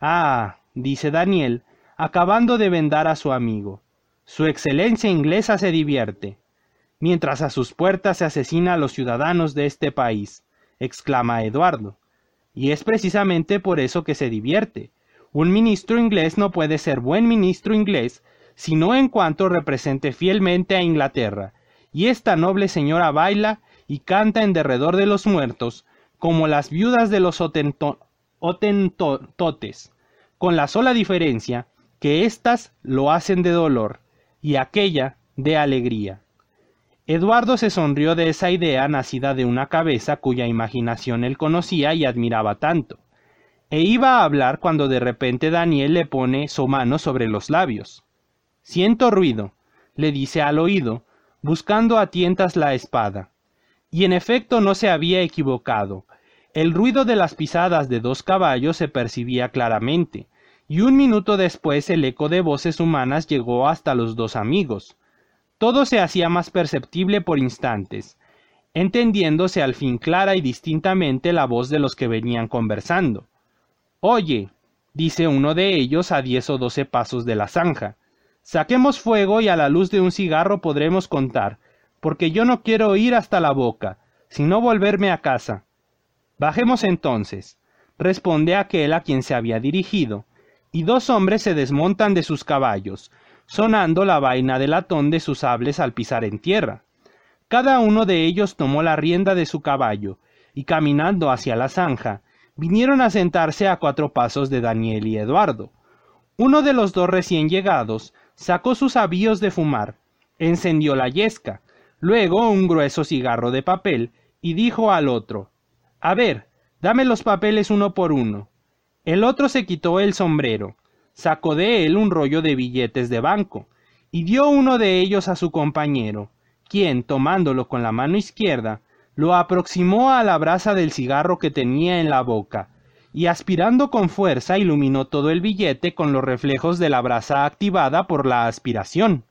Ah, 0.00 0.56
dice 0.74 1.10
Daniel, 1.10 1.64
acabando 1.96 2.56
de 2.56 2.70
vendar 2.70 3.06
a 3.06 3.16
su 3.16 3.32
amigo. 3.32 3.82
Su 4.24 4.46
excelencia 4.46 5.10
inglesa 5.10 5.58
se 5.58 5.70
divierte, 5.70 6.38
mientras 7.00 7.42
a 7.42 7.50
sus 7.50 7.72
puertas 7.72 8.18
se 8.18 8.24
asesina 8.24 8.74
a 8.74 8.76
los 8.76 8.92
ciudadanos 8.92 9.54
de 9.54 9.66
este 9.66 9.90
país, 9.90 10.44
exclama 10.78 11.44
Eduardo. 11.44 11.98
Y 12.54 12.70
es 12.70 12.84
precisamente 12.84 13.58
por 13.58 13.80
eso 13.80 14.04
que 14.04 14.14
se 14.14 14.30
divierte. 14.30 14.90
Un 15.32 15.52
ministro 15.52 15.98
inglés 15.98 16.38
no 16.38 16.50
puede 16.52 16.78
ser 16.78 17.00
buen 17.00 17.26
ministro 17.26 17.74
inglés 17.74 18.22
sino 18.60 18.94
en 18.94 19.08
cuanto 19.08 19.48
represente 19.48 20.12
fielmente 20.12 20.76
a 20.76 20.82
Inglaterra, 20.82 21.54
y 21.94 22.08
esta 22.08 22.36
noble 22.36 22.68
señora 22.68 23.10
baila 23.10 23.60
y 23.86 24.00
canta 24.00 24.42
en 24.42 24.52
derredor 24.52 24.96
de 24.96 25.06
los 25.06 25.26
muertos, 25.26 25.86
como 26.18 26.46
las 26.46 26.68
viudas 26.68 27.08
de 27.08 27.20
los 27.20 27.40
otentotes, 27.40 28.02
con 30.36 30.56
la 30.56 30.68
sola 30.68 30.92
diferencia 30.92 31.68
que 32.00 32.26
éstas 32.26 32.74
lo 32.82 33.10
hacen 33.10 33.40
de 33.40 33.48
dolor 33.48 34.00
y 34.42 34.56
aquella 34.56 35.16
de 35.36 35.56
alegría. 35.56 36.20
Eduardo 37.06 37.56
se 37.56 37.70
sonrió 37.70 38.14
de 38.14 38.28
esa 38.28 38.50
idea 38.50 38.86
nacida 38.88 39.34
de 39.34 39.44
una 39.44 39.66
cabeza 39.66 40.16
cuya 40.16 40.46
imaginación 40.46 41.24
él 41.24 41.38
conocía 41.38 41.94
y 41.94 42.04
admiraba 42.04 42.56
tanto, 42.56 42.98
e 43.70 43.80
iba 43.80 44.18
a 44.18 44.24
hablar 44.24 44.58
cuando 44.58 44.88
de 44.88 45.00
repente 45.00 45.50
Daniel 45.50 45.94
le 45.94 46.06
pone 46.06 46.48
su 46.48 46.68
mano 46.68 46.98
sobre 46.98 47.28
los 47.28 47.50
labios. 47.50 48.04
Siento 48.62 49.10
ruido, 49.10 49.52
le 49.94 50.12
dice 50.12 50.42
al 50.42 50.58
oído, 50.58 51.04
buscando 51.42 51.98
a 51.98 52.08
tientas 52.08 52.56
la 52.56 52.74
espada. 52.74 53.30
Y 53.90 54.04
en 54.04 54.12
efecto 54.12 54.60
no 54.60 54.74
se 54.74 54.90
había 54.90 55.20
equivocado. 55.22 56.04
El 56.52 56.72
ruido 56.72 57.04
de 57.04 57.16
las 57.16 57.34
pisadas 57.34 57.88
de 57.88 58.00
dos 58.00 58.22
caballos 58.22 58.76
se 58.76 58.88
percibía 58.88 59.50
claramente, 59.50 60.28
y 60.68 60.80
un 60.82 60.96
minuto 60.96 61.36
después 61.36 61.90
el 61.90 62.04
eco 62.04 62.28
de 62.28 62.40
voces 62.40 62.78
humanas 62.78 63.26
llegó 63.26 63.68
hasta 63.68 63.94
los 63.94 64.14
dos 64.14 64.36
amigos. 64.36 64.96
Todo 65.60 65.84
se 65.84 66.00
hacía 66.00 66.30
más 66.30 66.48
perceptible 66.48 67.20
por 67.20 67.38
instantes, 67.38 68.16
entendiéndose 68.72 69.62
al 69.62 69.74
fin 69.74 69.98
clara 69.98 70.34
y 70.34 70.40
distintamente 70.40 71.34
la 71.34 71.44
voz 71.44 71.68
de 71.68 71.78
los 71.78 71.94
que 71.94 72.08
venían 72.08 72.48
conversando. 72.48 73.26
Oye, 74.00 74.48
dice 74.94 75.28
uno 75.28 75.52
de 75.52 75.74
ellos 75.74 76.12
a 76.12 76.22
diez 76.22 76.48
o 76.48 76.56
doce 76.56 76.86
pasos 76.86 77.26
de 77.26 77.34
la 77.34 77.46
zanja, 77.46 77.98
Saquemos 78.40 79.00
fuego 79.00 79.42
y 79.42 79.48
a 79.48 79.56
la 79.56 79.68
luz 79.68 79.90
de 79.90 80.00
un 80.00 80.12
cigarro 80.12 80.62
podremos 80.62 81.08
contar, 81.08 81.58
porque 82.00 82.30
yo 82.30 82.46
no 82.46 82.62
quiero 82.62 82.96
ir 82.96 83.14
hasta 83.14 83.38
la 83.38 83.52
boca, 83.52 83.98
sino 84.30 84.62
volverme 84.62 85.10
a 85.10 85.18
casa. 85.18 85.64
Bajemos 86.38 86.84
entonces, 86.84 87.58
responde 87.98 88.56
aquel 88.56 88.94
a 88.94 89.02
quien 89.02 89.22
se 89.22 89.34
había 89.34 89.60
dirigido, 89.60 90.24
y 90.72 90.84
dos 90.84 91.10
hombres 91.10 91.42
se 91.42 91.52
desmontan 91.52 92.14
de 92.14 92.22
sus 92.22 92.44
caballos, 92.44 93.10
sonando 93.50 94.04
la 94.04 94.20
vaina 94.20 94.60
de 94.60 94.68
latón 94.68 95.10
de 95.10 95.18
sus 95.18 95.40
sables 95.40 95.80
al 95.80 95.92
pisar 95.92 96.22
en 96.22 96.38
tierra. 96.38 96.84
Cada 97.48 97.80
uno 97.80 98.06
de 98.06 98.24
ellos 98.24 98.54
tomó 98.54 98.84
la 98.84 98.94
rienda 98.94 99.34
de 99.34 99.44
su 99.44 99.60
caballo, 99.60 100.18
y 100.54 100.62
caminando 100.62 101.32
hacia 101.32 101.56
la 101.56 101.68
zanja, 101.68 102.22
vinieron 102.54 103.00
a 103.00 103.10
sentarse 103.10 103.66
a 103.66 103.78
cuatro 103.78 104.12
pasos 104.12 104.50
de 104.50 104.60
Daniel 104.60 105.04
y 105.08 105.18
Eduardo. 105.18 105.72
Uno 106.36 106.62
de 106.62 106.72
los 106.72 106.92
dos 106.92 107.08
recién 107.08 107.48
llegados 107.48 108.14
sacó 108.36 108.76
sus 108.76 108.96
avíos 108.96 109.40
de 109.40 109.50
fumar, 109.50 109.96
encendió 110.38 110.94
la 110.94 111.08
yesca, 111.08 111.60
luego 111.98 112.48
un 112.48 112.68
grueso 112.68 113.02
cigarro 113.02 113.50
de 113.50 113.64
papel, 113.64 114.12
y 114.40 114.54
dijo 114.54 114.92
al 114.92 115.08
otro 115.08 115.50
A 116.00 116.14
ver, 116.14 116.46
dame 116.80 117.04
los 117.04 117.24
papeles 117.24 117.72
uno 117.72 117.94
por 117.94 118.12
uno. 118.12 118.48
El 119.04 119.24
otro 119.24 119.48
se 119.48 119.66
quitó 119.66 119.98
el 119.98 120.14
sombrero, 120.14 120.76
sacó 121.12 121.54
de 121.54 121.84
él 121.84 121.96
un 121.96 122.10
rollo 122.10 122.42
de 122.42 122.54
billetes 122.54 123.08
de 123.08 123.20
banco, 123.20 123.66
y 124.10 124.24
dio 124.24 124.48
uno 124.48 124.78
de 124.78 125.00
ellos 125.00 125.28
a 125.28 125.36
su 125.36 125.50
compañero, 125.50 126.30
quien, 126.68 127.02
tomándolo 127.02 127.68
con 127.68 127.82
la 127.82 127.92
mano 127.92 128.16
izquierda, 128.16 128.80
lo 129.14 129.34
aproximó 129.34 130.12
a 130.12 130.24
la 130.24 130.38
brasa 130.38 130.74
del 130.74 130.92
cigarro 130.92 131.38
que 131.38 131.50
tenía 131.50 132.00
en 132.00 132.10
la 132.10 132.22
boca, 132.22 132.68
y 133.12 133.26
aspirando 133.26 133.90
con 133.90 134.08
fuerza 134.08 134.58
iluminó 134.58 135.06
todo 135.06 135.30
el 135.30 135.40
billete 135.40 135.94
con 135.94 136.12
los 136.12 136.22
reflejos 136.22 136.78
de 136.78 136.90
la 136.90 137.00
brasa 137.00 137.44
activada 137.44 138.06
por 138.06 138.24
la 138.24 138.46
aspiración. 138.46 139.24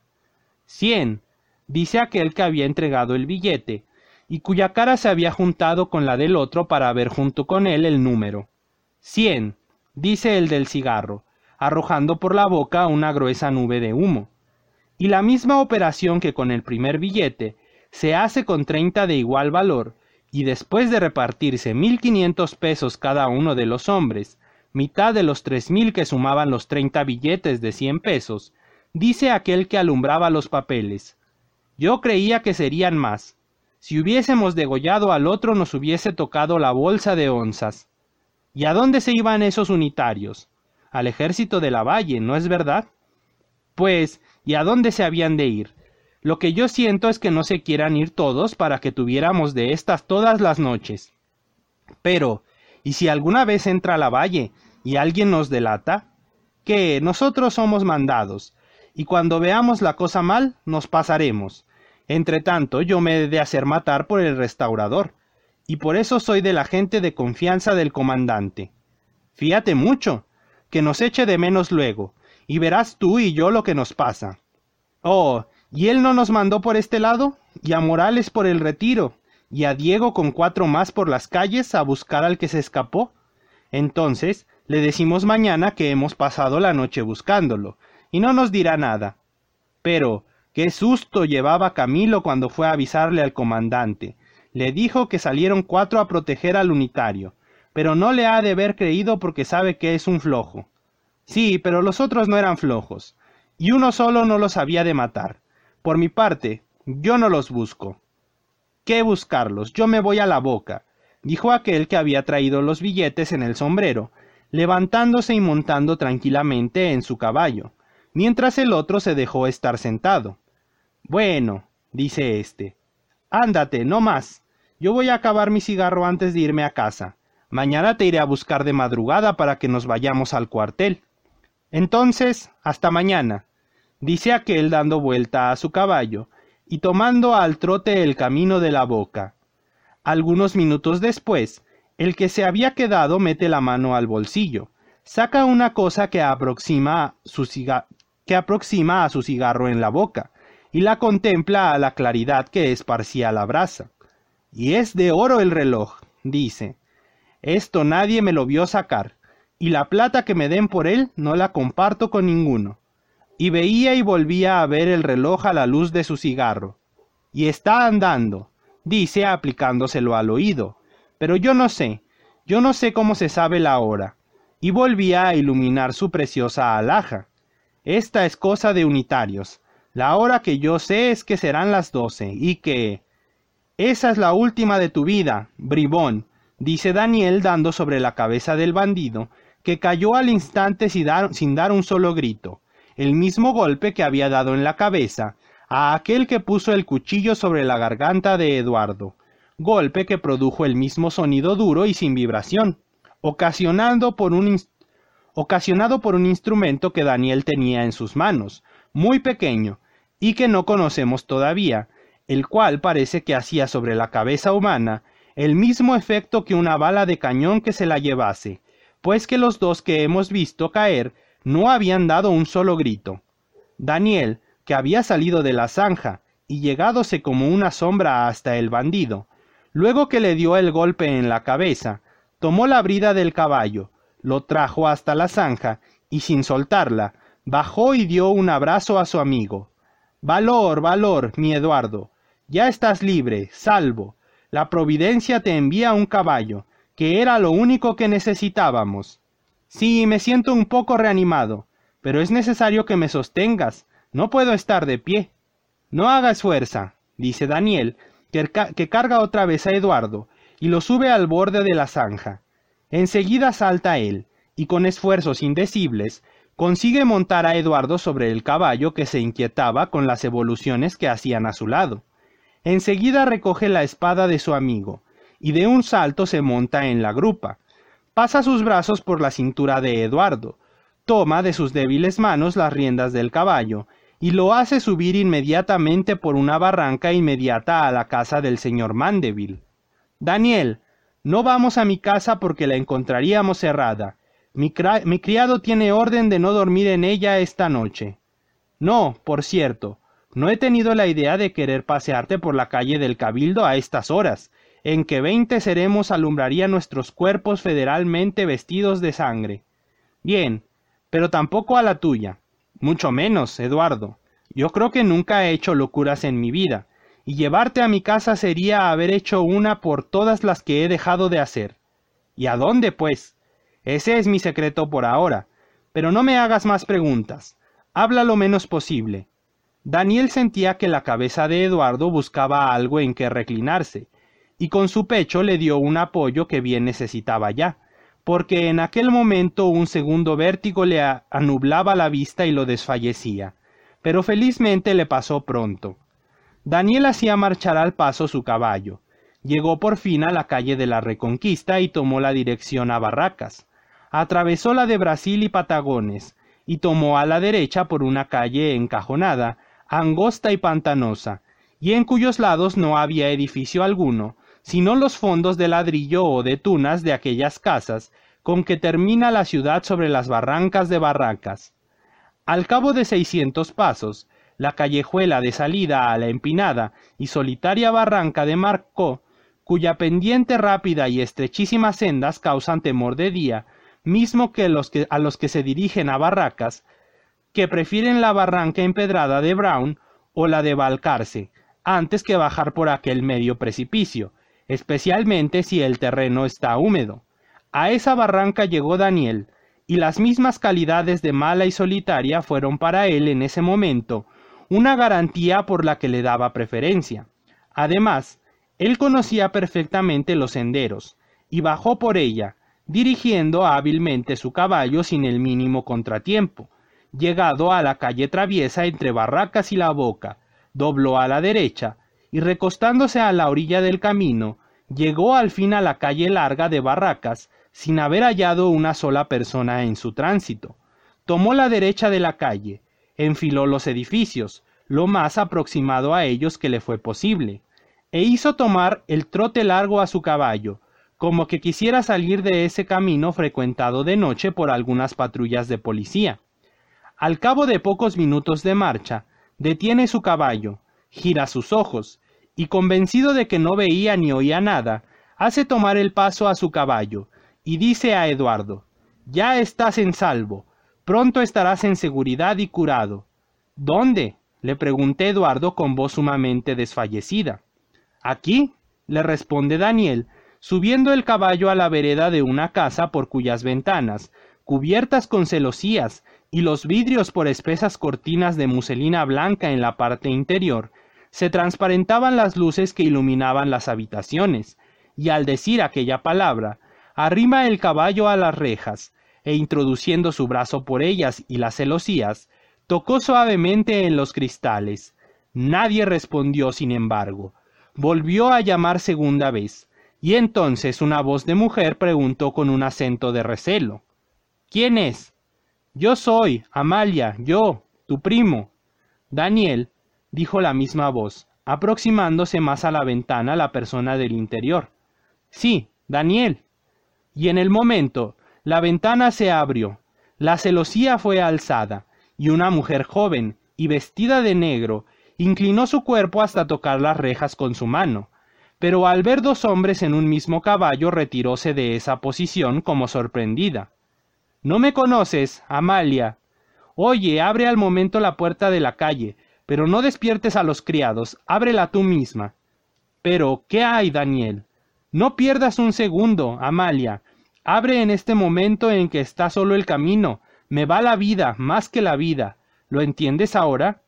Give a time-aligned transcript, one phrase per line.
[0.66, 1.22] Cien,
[1.66, 3.84] dice aquel que había entregado el billete,
[4.28, 7.84] y cuya cara se había juntado con la del otro para ver junto con él
[7.84, 8.48] el número.
[9.00, 9.56] Cien,
[9.94, 11.24] dice el del cigarro,
[11.60, 14.28] arrojando por la boca una gruesa nube de humo.
[14.98, 17.54] Y la misma operación que con el primer billete
[17.92, 19.94] se hace con treinta de igual valor,
[20.32, 24.38] y después de repartirse mil quinientos pesos cada uno de los hombres,
[24.72, 28.54] mitad de los tres mil que sumaban los treinta billetes de cien pesos,
[28.94, 31.18] dice aquel que alumbraba los papeles.
[31.76, 33.36] Yo creía que serían más.
[33.80, 37.88] Si hubiésemos degollado al otro nos hubiese tocado la bolsa de onzas.
[38.54, 40.48] ¿Y a dónde se iban esos unitarios?
[40.90, 42.88] Al ejército de la Valle, ¿no es verdad?
[43.74, 45.74] Pues, ¿y a dónde se habían de ir?
[46.20, 49.72] Lo que yo siento es que no se quieran ir todos para que tuviéramos de
[49.72, 51.14] estas todas las noches.
[52.02, 52.42] Pero,
[52.82, 54.52] ¿y si alguna vez entra la valle
[54.84, 56.08] y alguien nos delata?
[56.64, 58.54] Que nosotros somos mandados,
[58.92, 61.66] y cuando veamos la cosa mal, nos pasaremos.
[62.08, 65.14] Entre tanto, yo me he de hacer matar por el restaurador,
[65.66, 68.72] y por eso soy de la gente de confianza del comandante.
[69.32, 70.26] Fíate mucho,
[70.70, 72.14] que nos eche de menos luego,
[72.46, 74.38] y verás tú y yo lo que nos pasa.
[75.02, 77.36] Oh, ¿Y él no nos mandó por este lado?
[77.62, 79.14] Y a Morales por el retiro,
[79.50, 83.12] y a Diego con cuatro más por las calles a buscar al que se escapó.
[83.70, 87.76] Entonces le decimos mañana que hemos pasado la noche buscándolo,
[88.10, 89.16] y no nos dirá nada.
[89.82, 94.16] Pero, qué susto llevaba Camilo cuando fue a avisarle al comandante.
[94.52, 97.34] Le dijo que salieron cuatro a proteger al unitario,
[97.72, 100.68] pero no le ha de haber creído porque sabe que es un flojo.
[101.24, 103.16] Sí, pero los otros no eran flojos,
[103.58, 105.40] y uno solo no los había de matar.
[105.82, 108.00] Por mi parte, yo no los busco.
[108.84, 109.72] ¿Qué buscarlos?
[109.72, 110.84] Yo me voy a la boca,
[111.22, 114.10] dijo aquel que había traído los billetes en el sombrero,
[114.50, 117.72] levantándose y montando tranquilamente en su caballo,
[118.12, 120.38] mientras el otro se dejó estar sentado.
[121.04, 122.76] Bueno, dice éste,
[123.30, 124.42] ándate, no más.
[124.80, 127.16] Yo voy a acabar mi cigarro antes de irme a casa.
[127.50, 131.02] Mañana te iré a buscar de madrugada para que nos vayamos al cuartel.
[131.72, 133.44] Entonces, hasta mañana
[133.98, 136.28] dice aquel dando vuelta a su caballo
[136.66, 139.34] y tomando al trote el camino de la boca.
[140.04, 141.64] Algunos minutos después,
[141.98, 144.68] el que se había quedado mete la mano al bolsillo,
[145.02, 147.48] saca una cosa que aproxima, su
[148.24, 150.30] que aproxima a su cigarro en la boca,
[150.72, 153.90] y la contempla a la claridad que esparcía la brasa.
[154.52, 156.76] Y es de oro el reloj, dice.
[157.42, 159.16] Esto nadie me lo vio sacar,
[159.58, 162.78] y la plata que me den por él no la comparto con ninguno.
[163.38, 166.78] Y veía y volvía a ver el reloj a la luz de su cigarro.
[167.32, 168.50] Y está andando,
[168.84, 170.76] dice aplicándoselo al oído.
[171.18, 172.02] Pero yo no sé,
[172.44, 174.16] yo no sé cómo se sabe la hora.
[174.60, 177.28] Y volvía a iluminar su preciosa alhaja.
[177.84, 179.60] Esta es cosa de unitarios.
[179.94, 183.02] La hora que yo sé es que serán las doce, y que...
[183.78, 186.26] Esa es la última de tu vida, bribón,
[186.60, 189.30] dice Daniel dando sobre la cabeza del bandido,
[189.64, 192.60] que cayó al instante sin dar, un solo grito,
[192.96, 195.36] el mismo golpe que había dado en la cabeza
[195.68, 199.16] a aquel que puso el cuchillo sobre la garganta de Eduardo,
[199.58, 202.78] golpe que produjo el mismo sonido duro y sin vibración,
[203.20, 204.56] ocasionado por un,
[205.34, 209.78] ocasionado por un instrumento que Daniel tenía en sus manos, muy pequeño,
[210.18, 211.88] y que no conocemos todavía,
[212.28, 215.02] el cual parece que hacía sobre la cabeza humana
[215.36, 218.60] el mismo efecto que una bala de cañón que se la llevase,
[219.00, 221.14] pues que los dos que hemos visto caer
[221.44, 223.22] no habían dado un solo grito.
[223.78, 229.26] Daniel, que había salido de la zanja y llegádose como una sombra hasta el bandido,
[229.72, 232.00] luego que le dio el golpe en la cabeza,
[232.38, 233.90] tomó la brida del caballo,
[234.22, 237.14] lo trajo hasta la zanja y sin soltarla,
[237.44, 239.70] bajó y dio un abrazo a su amigo.
[240.20, 242.10] Valor, valor, mi Eduardo,
[242.48, 244.16] ya estás libre, salvo.
[244.50, 249.20] La providencia te envía un caballo, que era lo único que necesitábamos.
[249.68, 251.68] Sí, me siento un poco reanimado,
[252.00, 253.86] pero es necesario que me sostengas.
[254.12, 255.30] No puedo estar de pie.
[255.90, 257.96] No hagas fuerza, dice Daniel,
[258.32, 260.28] que, carga otra vez a Eduardo
[260.58, 262.42] y lo sube al borde de la zanja.
[262.90, 264.26] Enseguida salta él,
[264.56, 266.24] y con esfuerzos indecibles,
[266.56, 271.46] consigue montar a Eduardo sobre el caballo que se inquietaba con las evoluciones que hacían
[271.46, 272.02] a su lado.
[272.64, 275.02] Enseguida recoge la espada de su amigo,
[275.38, 277.58] y de un salto se monta en la grupa.
[278.12, 280.58] Pasa sus brazos por la cintura de Eduardo,
[281.06, 283.86] toma de sus débiles manos las riendas del caballo,
[284.20, 289.62] y lo hace subir inmediatamente por una barranca inmediata a la casa del señor Mandeville.
[290.18, 290.80] Daniel,
[291.22, 294.16] no vamos a mi casa porque la encontraríamos cerrada.
[294.52, 298.18] Mi, mi criado tiene orden de no dormir en ella esta noche.
[298.78, 299.98] No, por cierto,
[300.34, 304.10] no he tenido la idea de querer pasearte por la calle del Cabildo a estas
[304.10, 304.50] horas,
[304.84, 309.64] en que veinte seremos alumbraría nuestros cuerpos federalmente vestidos de sangre.
[310.22, 310.64] Bien,
[311.10, 312.38] pero tampoco a la tuya.
[312.78, 314.18] Mucho menos, Eduardo.
[314.50, 316.86] Yo creo que nunca he hecho locuras en mi vida,
[317.24, 321.28] y llevarte a mi casa sería haber hecho una por todas las que he dejado
[321.28, 321.76] de hacer.
[322.34, 323.36] ¿Y a dónde, pues?
[323.84, 325.46] Ese es mi secreto por ahora.
[325.92, 327.58] Pero no me hagas más preguntas.
[327.92, 329.28] Habla lo menos posible.
[329.84, 334.08] Daniel sentía que la cabeza de Eduardo buscaba algo en que reclinarse,
[334.58, 337.78] y con su pecho le dio un apoyo que bien necesitaba ya,
[338.22, 341.00] porque en aquel momento un segundo vértigo le
[341.30, 343.54] anublaba la vista y lo desfallecía,
[344.02, 345.96] pero felizmente le pasó pronto.
[346.64, 349.00] Daniel hacía marchar al paso su caballo.
[349.42, 353.66] Llegó por fin a la calle de la Reconquista y tomó la dirección a Barracas.
[354.10, 359.56] Atravesó la de Brasil y Patagones, y tomó a la derecha por una calle encajonada,
[359.90, 361.42] angosta y pantanosa,
[361.80, 366.56] y en cuyos lados no había edificio alguno, sino los fondos de ladrillo o de
[366.56, 368.12] tunas de aquellas casas
[368.44, 371.74] con que termina la ciudad sobre las barrancas de barracas.
[372.46, 374.28] Al cabo de seiscientos pasos,
[374.58, 379.22] la callejuela de salida a la empinada y solitaria barranca de Marcó,
[379.64, 383.66] cuya pendiente rápida y estrechísimas sendas causan temor de día,
[384.04, 384.64] mismo que,
[385.10, 386.84] a los que se dirigen a barracas,
[387.52, 389.98] que prefieren la barranca empedrada de Brown
[390.32, 391.50] o la de Balcarce,
[391.84, 394.32] antes que bajar por aquel medio precipicio,
[394.68, 397.24] especialmente si el terreno está húmedo.
[397.72, 399.48] A esa barranca llegó Daniel,
[399.86, 404.26] y las mismas calidades de mala y solitaria fueron para él en ese momento
[404.68, 407.26] una garantía por la que le daba preferencia.
[407.74, 408.40] Además,
[408.78, 411.16] él conocía perfectamente los senderos,
[411.48, 412.54] y bajó por ella,
[412.86, 416.70] dirigiendo hábilmente su caballo sin el mínimo contratiempo,
[417.16, 420.38] llegado a la calle traviesa entre Barracas y La Boca,
[420.72, 421.96] dobló a la derecha,
[422.30, 424.58] y recostándose a la orilla del camino,
[424.94, 429.84] llegó al fin a la calle larga de Barracas, sin haber hallado una sola persona
[429.84, 430.76] en su tránsito.
[431.24, 432.82] Tomó la derecha de la calle,
[433.16, 437.62] enfiló los edificios, lo más aproximado a ellos que le fue posible,
[438.12, 440.80] e hizo tomar el trote largo a su caballo,
[441.16, 446.40] como que quisiera salir de ese camino frecuentado de noche por algunas patrullas de policía.
[447.20, 449.26] Al cabo de pocos minutos de marcha,
[449.58, 450.78] detiene su caballo,
[451.10, 452.18] gira sus ojos,
[452.56, 455.04] y convencido de que no veía ni oía nada,
[455.36, 457.28] hace tomar el paso a su caballo,
[457.62, 458.86] y dice a Eduardo,
[459.26, 460.64] Ya estás en salvo,
[461.04, 463.26] pronto estarás en seguridad y curado.
[463.76, 464.36] ¿Dónde?
[464.62, 467.60] le pregunté Eduardo con voz sumamente desfallecida.
[468.22, 468.72] Aquí,
[469.06, 470.26] le responde Daniel,
[470.58, 474.32] subiendo el caballo a la vereda de una casa por cuyas ventanas,
[474.64, 480.30] cubiertas con celosías, y los vidrios por espesas cortinas de muselina blanca en la parte
[480.30, 480.90] interior,
[481.30, 484.76] se transparentaban las luces que iluminaban las habitaciones,
[485.16, 486.80] y al decir aquella palabra,
[487.14, 489.12] arrima el caballo a las rejas,
[489.44, 492.48] e introduciendo su brazo por ellas y las celosías,
[492.86, 495.14] tocó suavemente en los cristales.
[495.52, 497.54] Nadie respondió, sin embargo.
[497.94, 499.88] Volvió a llamar segunda vez,
[500.20, 504.02] y entonces una voz de mujer preguntó con un acento de recelo.
[504.68, 505.32] ¿Quién es?
[505.94, 508.70] Yo soy, Amalia, yo, tu primo.
[509.28, 509.88] Daniel,
[510.30, 514.90] dijo la misma voz, aproximándose más a la ventana la persona del interior.
[515.50, 516.62] Sí, Daniel.
[517.34, 519.98] Y en el momento, la ventana se abrió,
[520.38, 522.06] la celosía fue alzada,
[522.38, 525.06] y una mujer joven y vestida de negro
[525.38, 528.30] inclinó su cuerpo hasta tocar las rejas con su mano,
[528.78, 533.90] pero al ver dos hombres en un mismo caballo retiróse de esa posición como sorprendida.
[534.62, 536.36] No me conoces, Amalia.
[536.94, 541.38] Oye, abre al momento la puerta de la calle, pero no despiertes a los criados,
[541.46, 542.54] ábrela tú misma.
[543.22, 544.64] Pero, ¿qué hay, Daniel?
[545.12, 547.22] No pierdas un segundo, Amalia.
[547.64, 550.40] Abre en este momento en que está solo el camino.
[550.68, 552.56] Me va la vida, más que la vida.
[552.90, 554.02] ¿Lo entiendes ahora?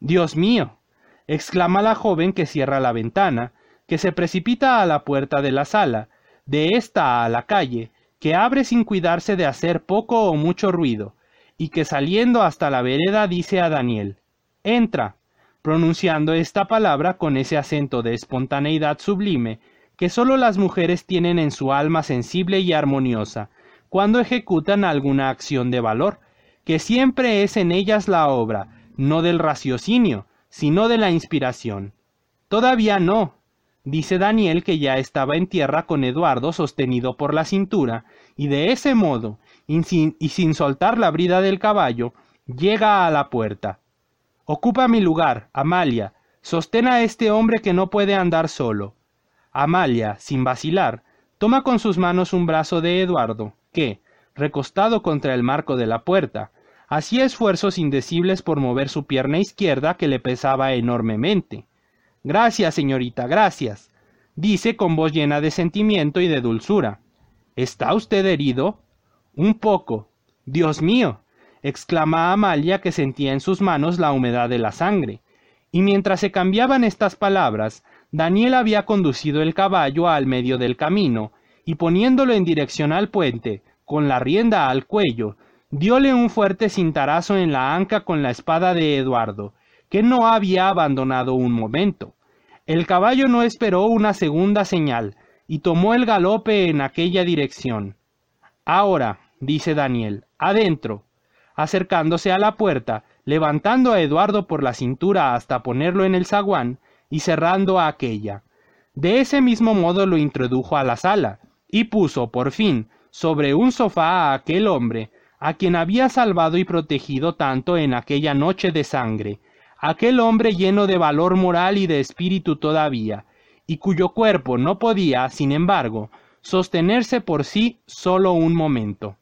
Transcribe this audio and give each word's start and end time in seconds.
Dios 0.00 0.36
mío. 0.36 0.78
exclama 1.26 1.80
la 1.80 1.94
joven 1.94 2.34
que 2.34 2.44
cierra 2.44 2.78
la 2.80 2.92
ventana, 2.92 3.52
que 3.86 3.96
se 3.96 4.12
precipita 4.12 4.82
a 4.82 4.86
la 4.86 5.04
puerta 5.04 5.40
de 5.40 5.52
la 5.52 5.64
sala, 5.64 6.08
de 6.44 6.68
esta 6.74 7.24
a 7.24 7.28
la 7.30 7.44
calle, 7.44 7.90
que 8.24 8.34
abre 8.34 8.64
sin 8.64 8.84
cuidarse 8.84 9.36
de 9.36 9.44
hacer 9.44 9.84
poco 9.84 10.22
o 10.30 10.34
mucho 10.34 10.72
ruido, 10.72 11.14
y 11.58 11.68
que 11.68 11.84
saliendo 11.84 12.40
hasta 12.40 12.70
la 12.70 12.80
vereda 12.80 13.28
dice 13.28 13.60
a 13.60 13.68
Daniel, 13.68 14.16
Entra, 14.62 15.16
pronunciando 15.60 16.32
esta 16.32 16.64
palabra 16.66 17.18
con 17.18 17.36
ese 17.36 17.58
acento 17.58 18.00
de 18.00 18.14
espontaneidad 18.14 18.98
sublime 18.98 19.60
que 19.98 20.08
sólo 20.08 20.38
las 20.38 20.56
mujeres 20.56 21.04
tienen 21.04 21.38
en 21.38 21.50
su 21.50 21.74
alma 21.74 22.02
sensible 22.02 22.60
y 22.60 22.72
armoniosa, 22.72 23.50
cuando 23.90 24.20
ejecutan 24.20 24.84
alguna 24.84 25.28
acción 25.28 25.70
de 25.70 25.80
valor, 25.80 26.18
que 26.64 26.78
siempre 26.78 27.42
es 27.42 27.58
en 27.58 27.72
ellas 27.72 28.08
la 28.08 28.28
obra, 28.28 28.88
no 28.96 29.20
del 29.20 29.38
raciocinio, 29.38 30.24
sino 30.48 30.88
de 30.88 30.96
la 30.96 31.10
inspiración. 31.10 31.92
Todavía 32.48 32.98
no, 32.98 33.34
Dice 33.86 34.16
Daniel 34.16 34.64
que 34.64 34.78
ya 34.78 34.96
estaba 34.96 35.36
en 35.36 35.46
tierra 35.46 35.84
con 35.84 36.04
Eduardo 36.04 36.54
sostenido 36.54 37.18
por 37.18 37.34
la 37.34 37.44
cintura, 37.44 38.06
y 38.34 38.48
de 38.48 38.72
ese 38.72 38.94
modo, 38.94 39.38
y 39.66 39.82
sin, 39.82 40.54
soltar 40.54 40.96
la 40.96 41.10
brida 41.10 41.42
del 41.42 41.58
caballo, 41.58 42.14
llega 42.46 43.06
a 43.06 43.10
la 43.10 43.28
puerta. 43.28 43.80
Ocupa 44.46 44.88
mi 44.88 45.00
lugar, 45.00 45.50
Amalia. 45.52 46.14
Sostén 46.40 46.88
a 46.88 47.02
este 47.02 47.30
hombre 47.30 47.60
que 47.60 47.74
no 47.74 47.90
puede 47.90 48.14
andar 48.14 48.48
solo. 48.48 48.94
Amalia, 49.52 50.16
sin 50.18 50.44
vacilar, 50.44 51.02
toma 51.36 51.62
con 51.62 51.78
sus 51.78 51.98
manos 51.98 52.32
un 52.32 52.46
brazo 52.46 52.80
de 52.80 53.02
Eduardo, 53.02 53.52
que, 53.70 54.00
recostado 54.34 55.02
contra 55.02 55.34
el 55.34 55.42
marco 55.42 55.76
de 55.76 55.86
la 55.86 56.04
puerta, 56.04 56.52
hacía 56.88 57.26
esfuerzos 57.26 57.76
indecibles 57.76 58.40
por 58.40 58.60
mover 58.60 58.88
su 58.88 59.04
pierna 59.04 59.38
izquierda 59.38 59.94
que 59.94 60.08
le 60.08 60.20
pesaba 60.20 60.72
enormemente. 60.72 61.66
Gracias, 62.26 62.74
señorita, 62.74 63.26
gracias, 63.26 63.90
dice 64.34 64.76
con 64.76 64.96
voz 64.96 65.12
llena 65.12 65.42
de 65.42 65.50
sentimiento 65.50 66.22
y 66.22 66.26
de 66.26 66.40
dulzura. 66.40 67.00
¿Está 67.54 67.92
usted 67.92 68.24
herido? 68.24 68.78
Un 69.36 69.52
poco. 69.52 70.08
Dios 70.46 70.80
mío. 70.80 71.20
exclama 71.62 72.32
Amalia 72.32 72.80
que 72.80 72.92
sentía 72.92 73.34
en 73.34 73.40
sus 73.40 73.60
manos 73.60 73.98
la 73.98 74.10
humedad 74.12 74.48
de 74.48 74.58
la 74.58 74.72
sangre. 74.72 75.20
Y 75.70 75.82
mientras 75.82 76.20
se 76.20 76.30
cambiaban 76.30 76.82
estas 76.82 77.14
palabras, 77.14 77.84
Daniel 78.10 78.54
había 78.54 78.86
conducido 78.86 79.42
el 79.42 79.52
caballo 79.52 80.08
al 80.08 80.24
medio 80.24 80.56
del 80.56 80.78
camino, 80.78 81.32
y 81.66 81.74
poniéndolo 81.74 82.32
en 82.32 82.44
dirección 82.44 82.92
al 82.92 83.10
puente, 83.10 83.62
con 83.84 84.08
la 84.08 84.18
rienda 84.18 84.70
al 84.70 84.86
cuello, 84.86 85.36
diole 85.70 86.14
un 86.14 86.30
fuerte 86.30 86.70
cintarazo 86.70 87.36
en 87.36 87.52
la 87.52 87.74
anca 87.74 88.00
con 88.00 88.22
la 88.22 88.30
espada 88.30 88.72
de 88.72 88.96
Eduardo, 88.96 89.52
que 89.94 90.02
no 90.02 90.26
había 90.26 90.70
abandonado 90.70 91.34
un 91.34 91.52
momento. 91.52 92.16
El 92.66 92.84
caballo 92.84 93.28
no 93.28 93.44
esperó 93.44 93.84
una 93.84 94.12
segunda 94.12 94.64
señal, 94.64 95.14
y 95.46 95.60
tomó 95.60 95.94
el 95.94 96.04
galope 96.04 96.68
en 96.68 96.80
aquella 96.80 97.22
dirección. 97.22 97.94
Ahora, 98.64 99.20
dice 99.38 99.72
Daniel, 99.76 100.24
adentro, 100.36 101.04
acercándose 101.54 102.32
a 102.32 102.38
la 102.38 102.56
puerta, 102.56 103.04
levantando 103.24 103.92
a 103.92 104.00
Eduardo 104.00 104.48
por 104.48 104.64
la 104.64 104.74
cintura 104.74 105.36
hasta 105.36 105.62
ponerlo 105.62 106.04
en 106.04 106.16
el 106.16 106.26
zaguán 106.26 106.80
y 107.08 107.20
cerrando 107.20 107.78
a 107.78 107.86
aquella. 107.86 108.42
De 108.94 109.20
ese 109.20 109.40
mismo 109.40 109.74
modo 109.74 110.06
lo 110.06 110.16
introdujo 110.16 110.76
a 110.76 110.82
la 110.82 110.96
sala, 110.96 111.38
y 111.68 111.84
puso, 111.84 112.32
por 112.32 112.50
fin, 112.50 112.88
sobre 113.10 113.54
un 113.54 113.70
sofá 113.70 114.32
a 114.32 114.34
aquel 114.34 114.66
hombre, 114.66 115.12
a 115.38 115.54
quien 115.54 115.76
había 115.76 116.08
salvado 116.08 116.58
y 116.58 116.64
protegido 116.64 117.36
tanto 117.36 117.76
en 117.76 117.94
aquella 117.94 118.34
noche 118.34 118.72
de 118.72 118.82
sangre, 118.82 119.38
aquel 119.86 120.18
hombre 120.18 120.54
lleno 120.54 120.86
de 120.86 120.96
valor 120.96 121.36
moral 121.36 121.76
y 121.76 121.86
de 121.86 122.00
espíritu 122.00 122.56
todavía, 122.56 123.26
y 123.66 123.76
cuyo 123.76 124.14
cuerpo 124.14 124.56
no 124.56 124.78
podía, 124.78 125.28
sin 125.28 125.52
embargo, 125.52 126.10
sostenerse 126.40 127.20
por 127.20 127.44
sí 127.44 127.82
solo 127.86 128.32
un 128.32 128.54
momento. 128.54 129.18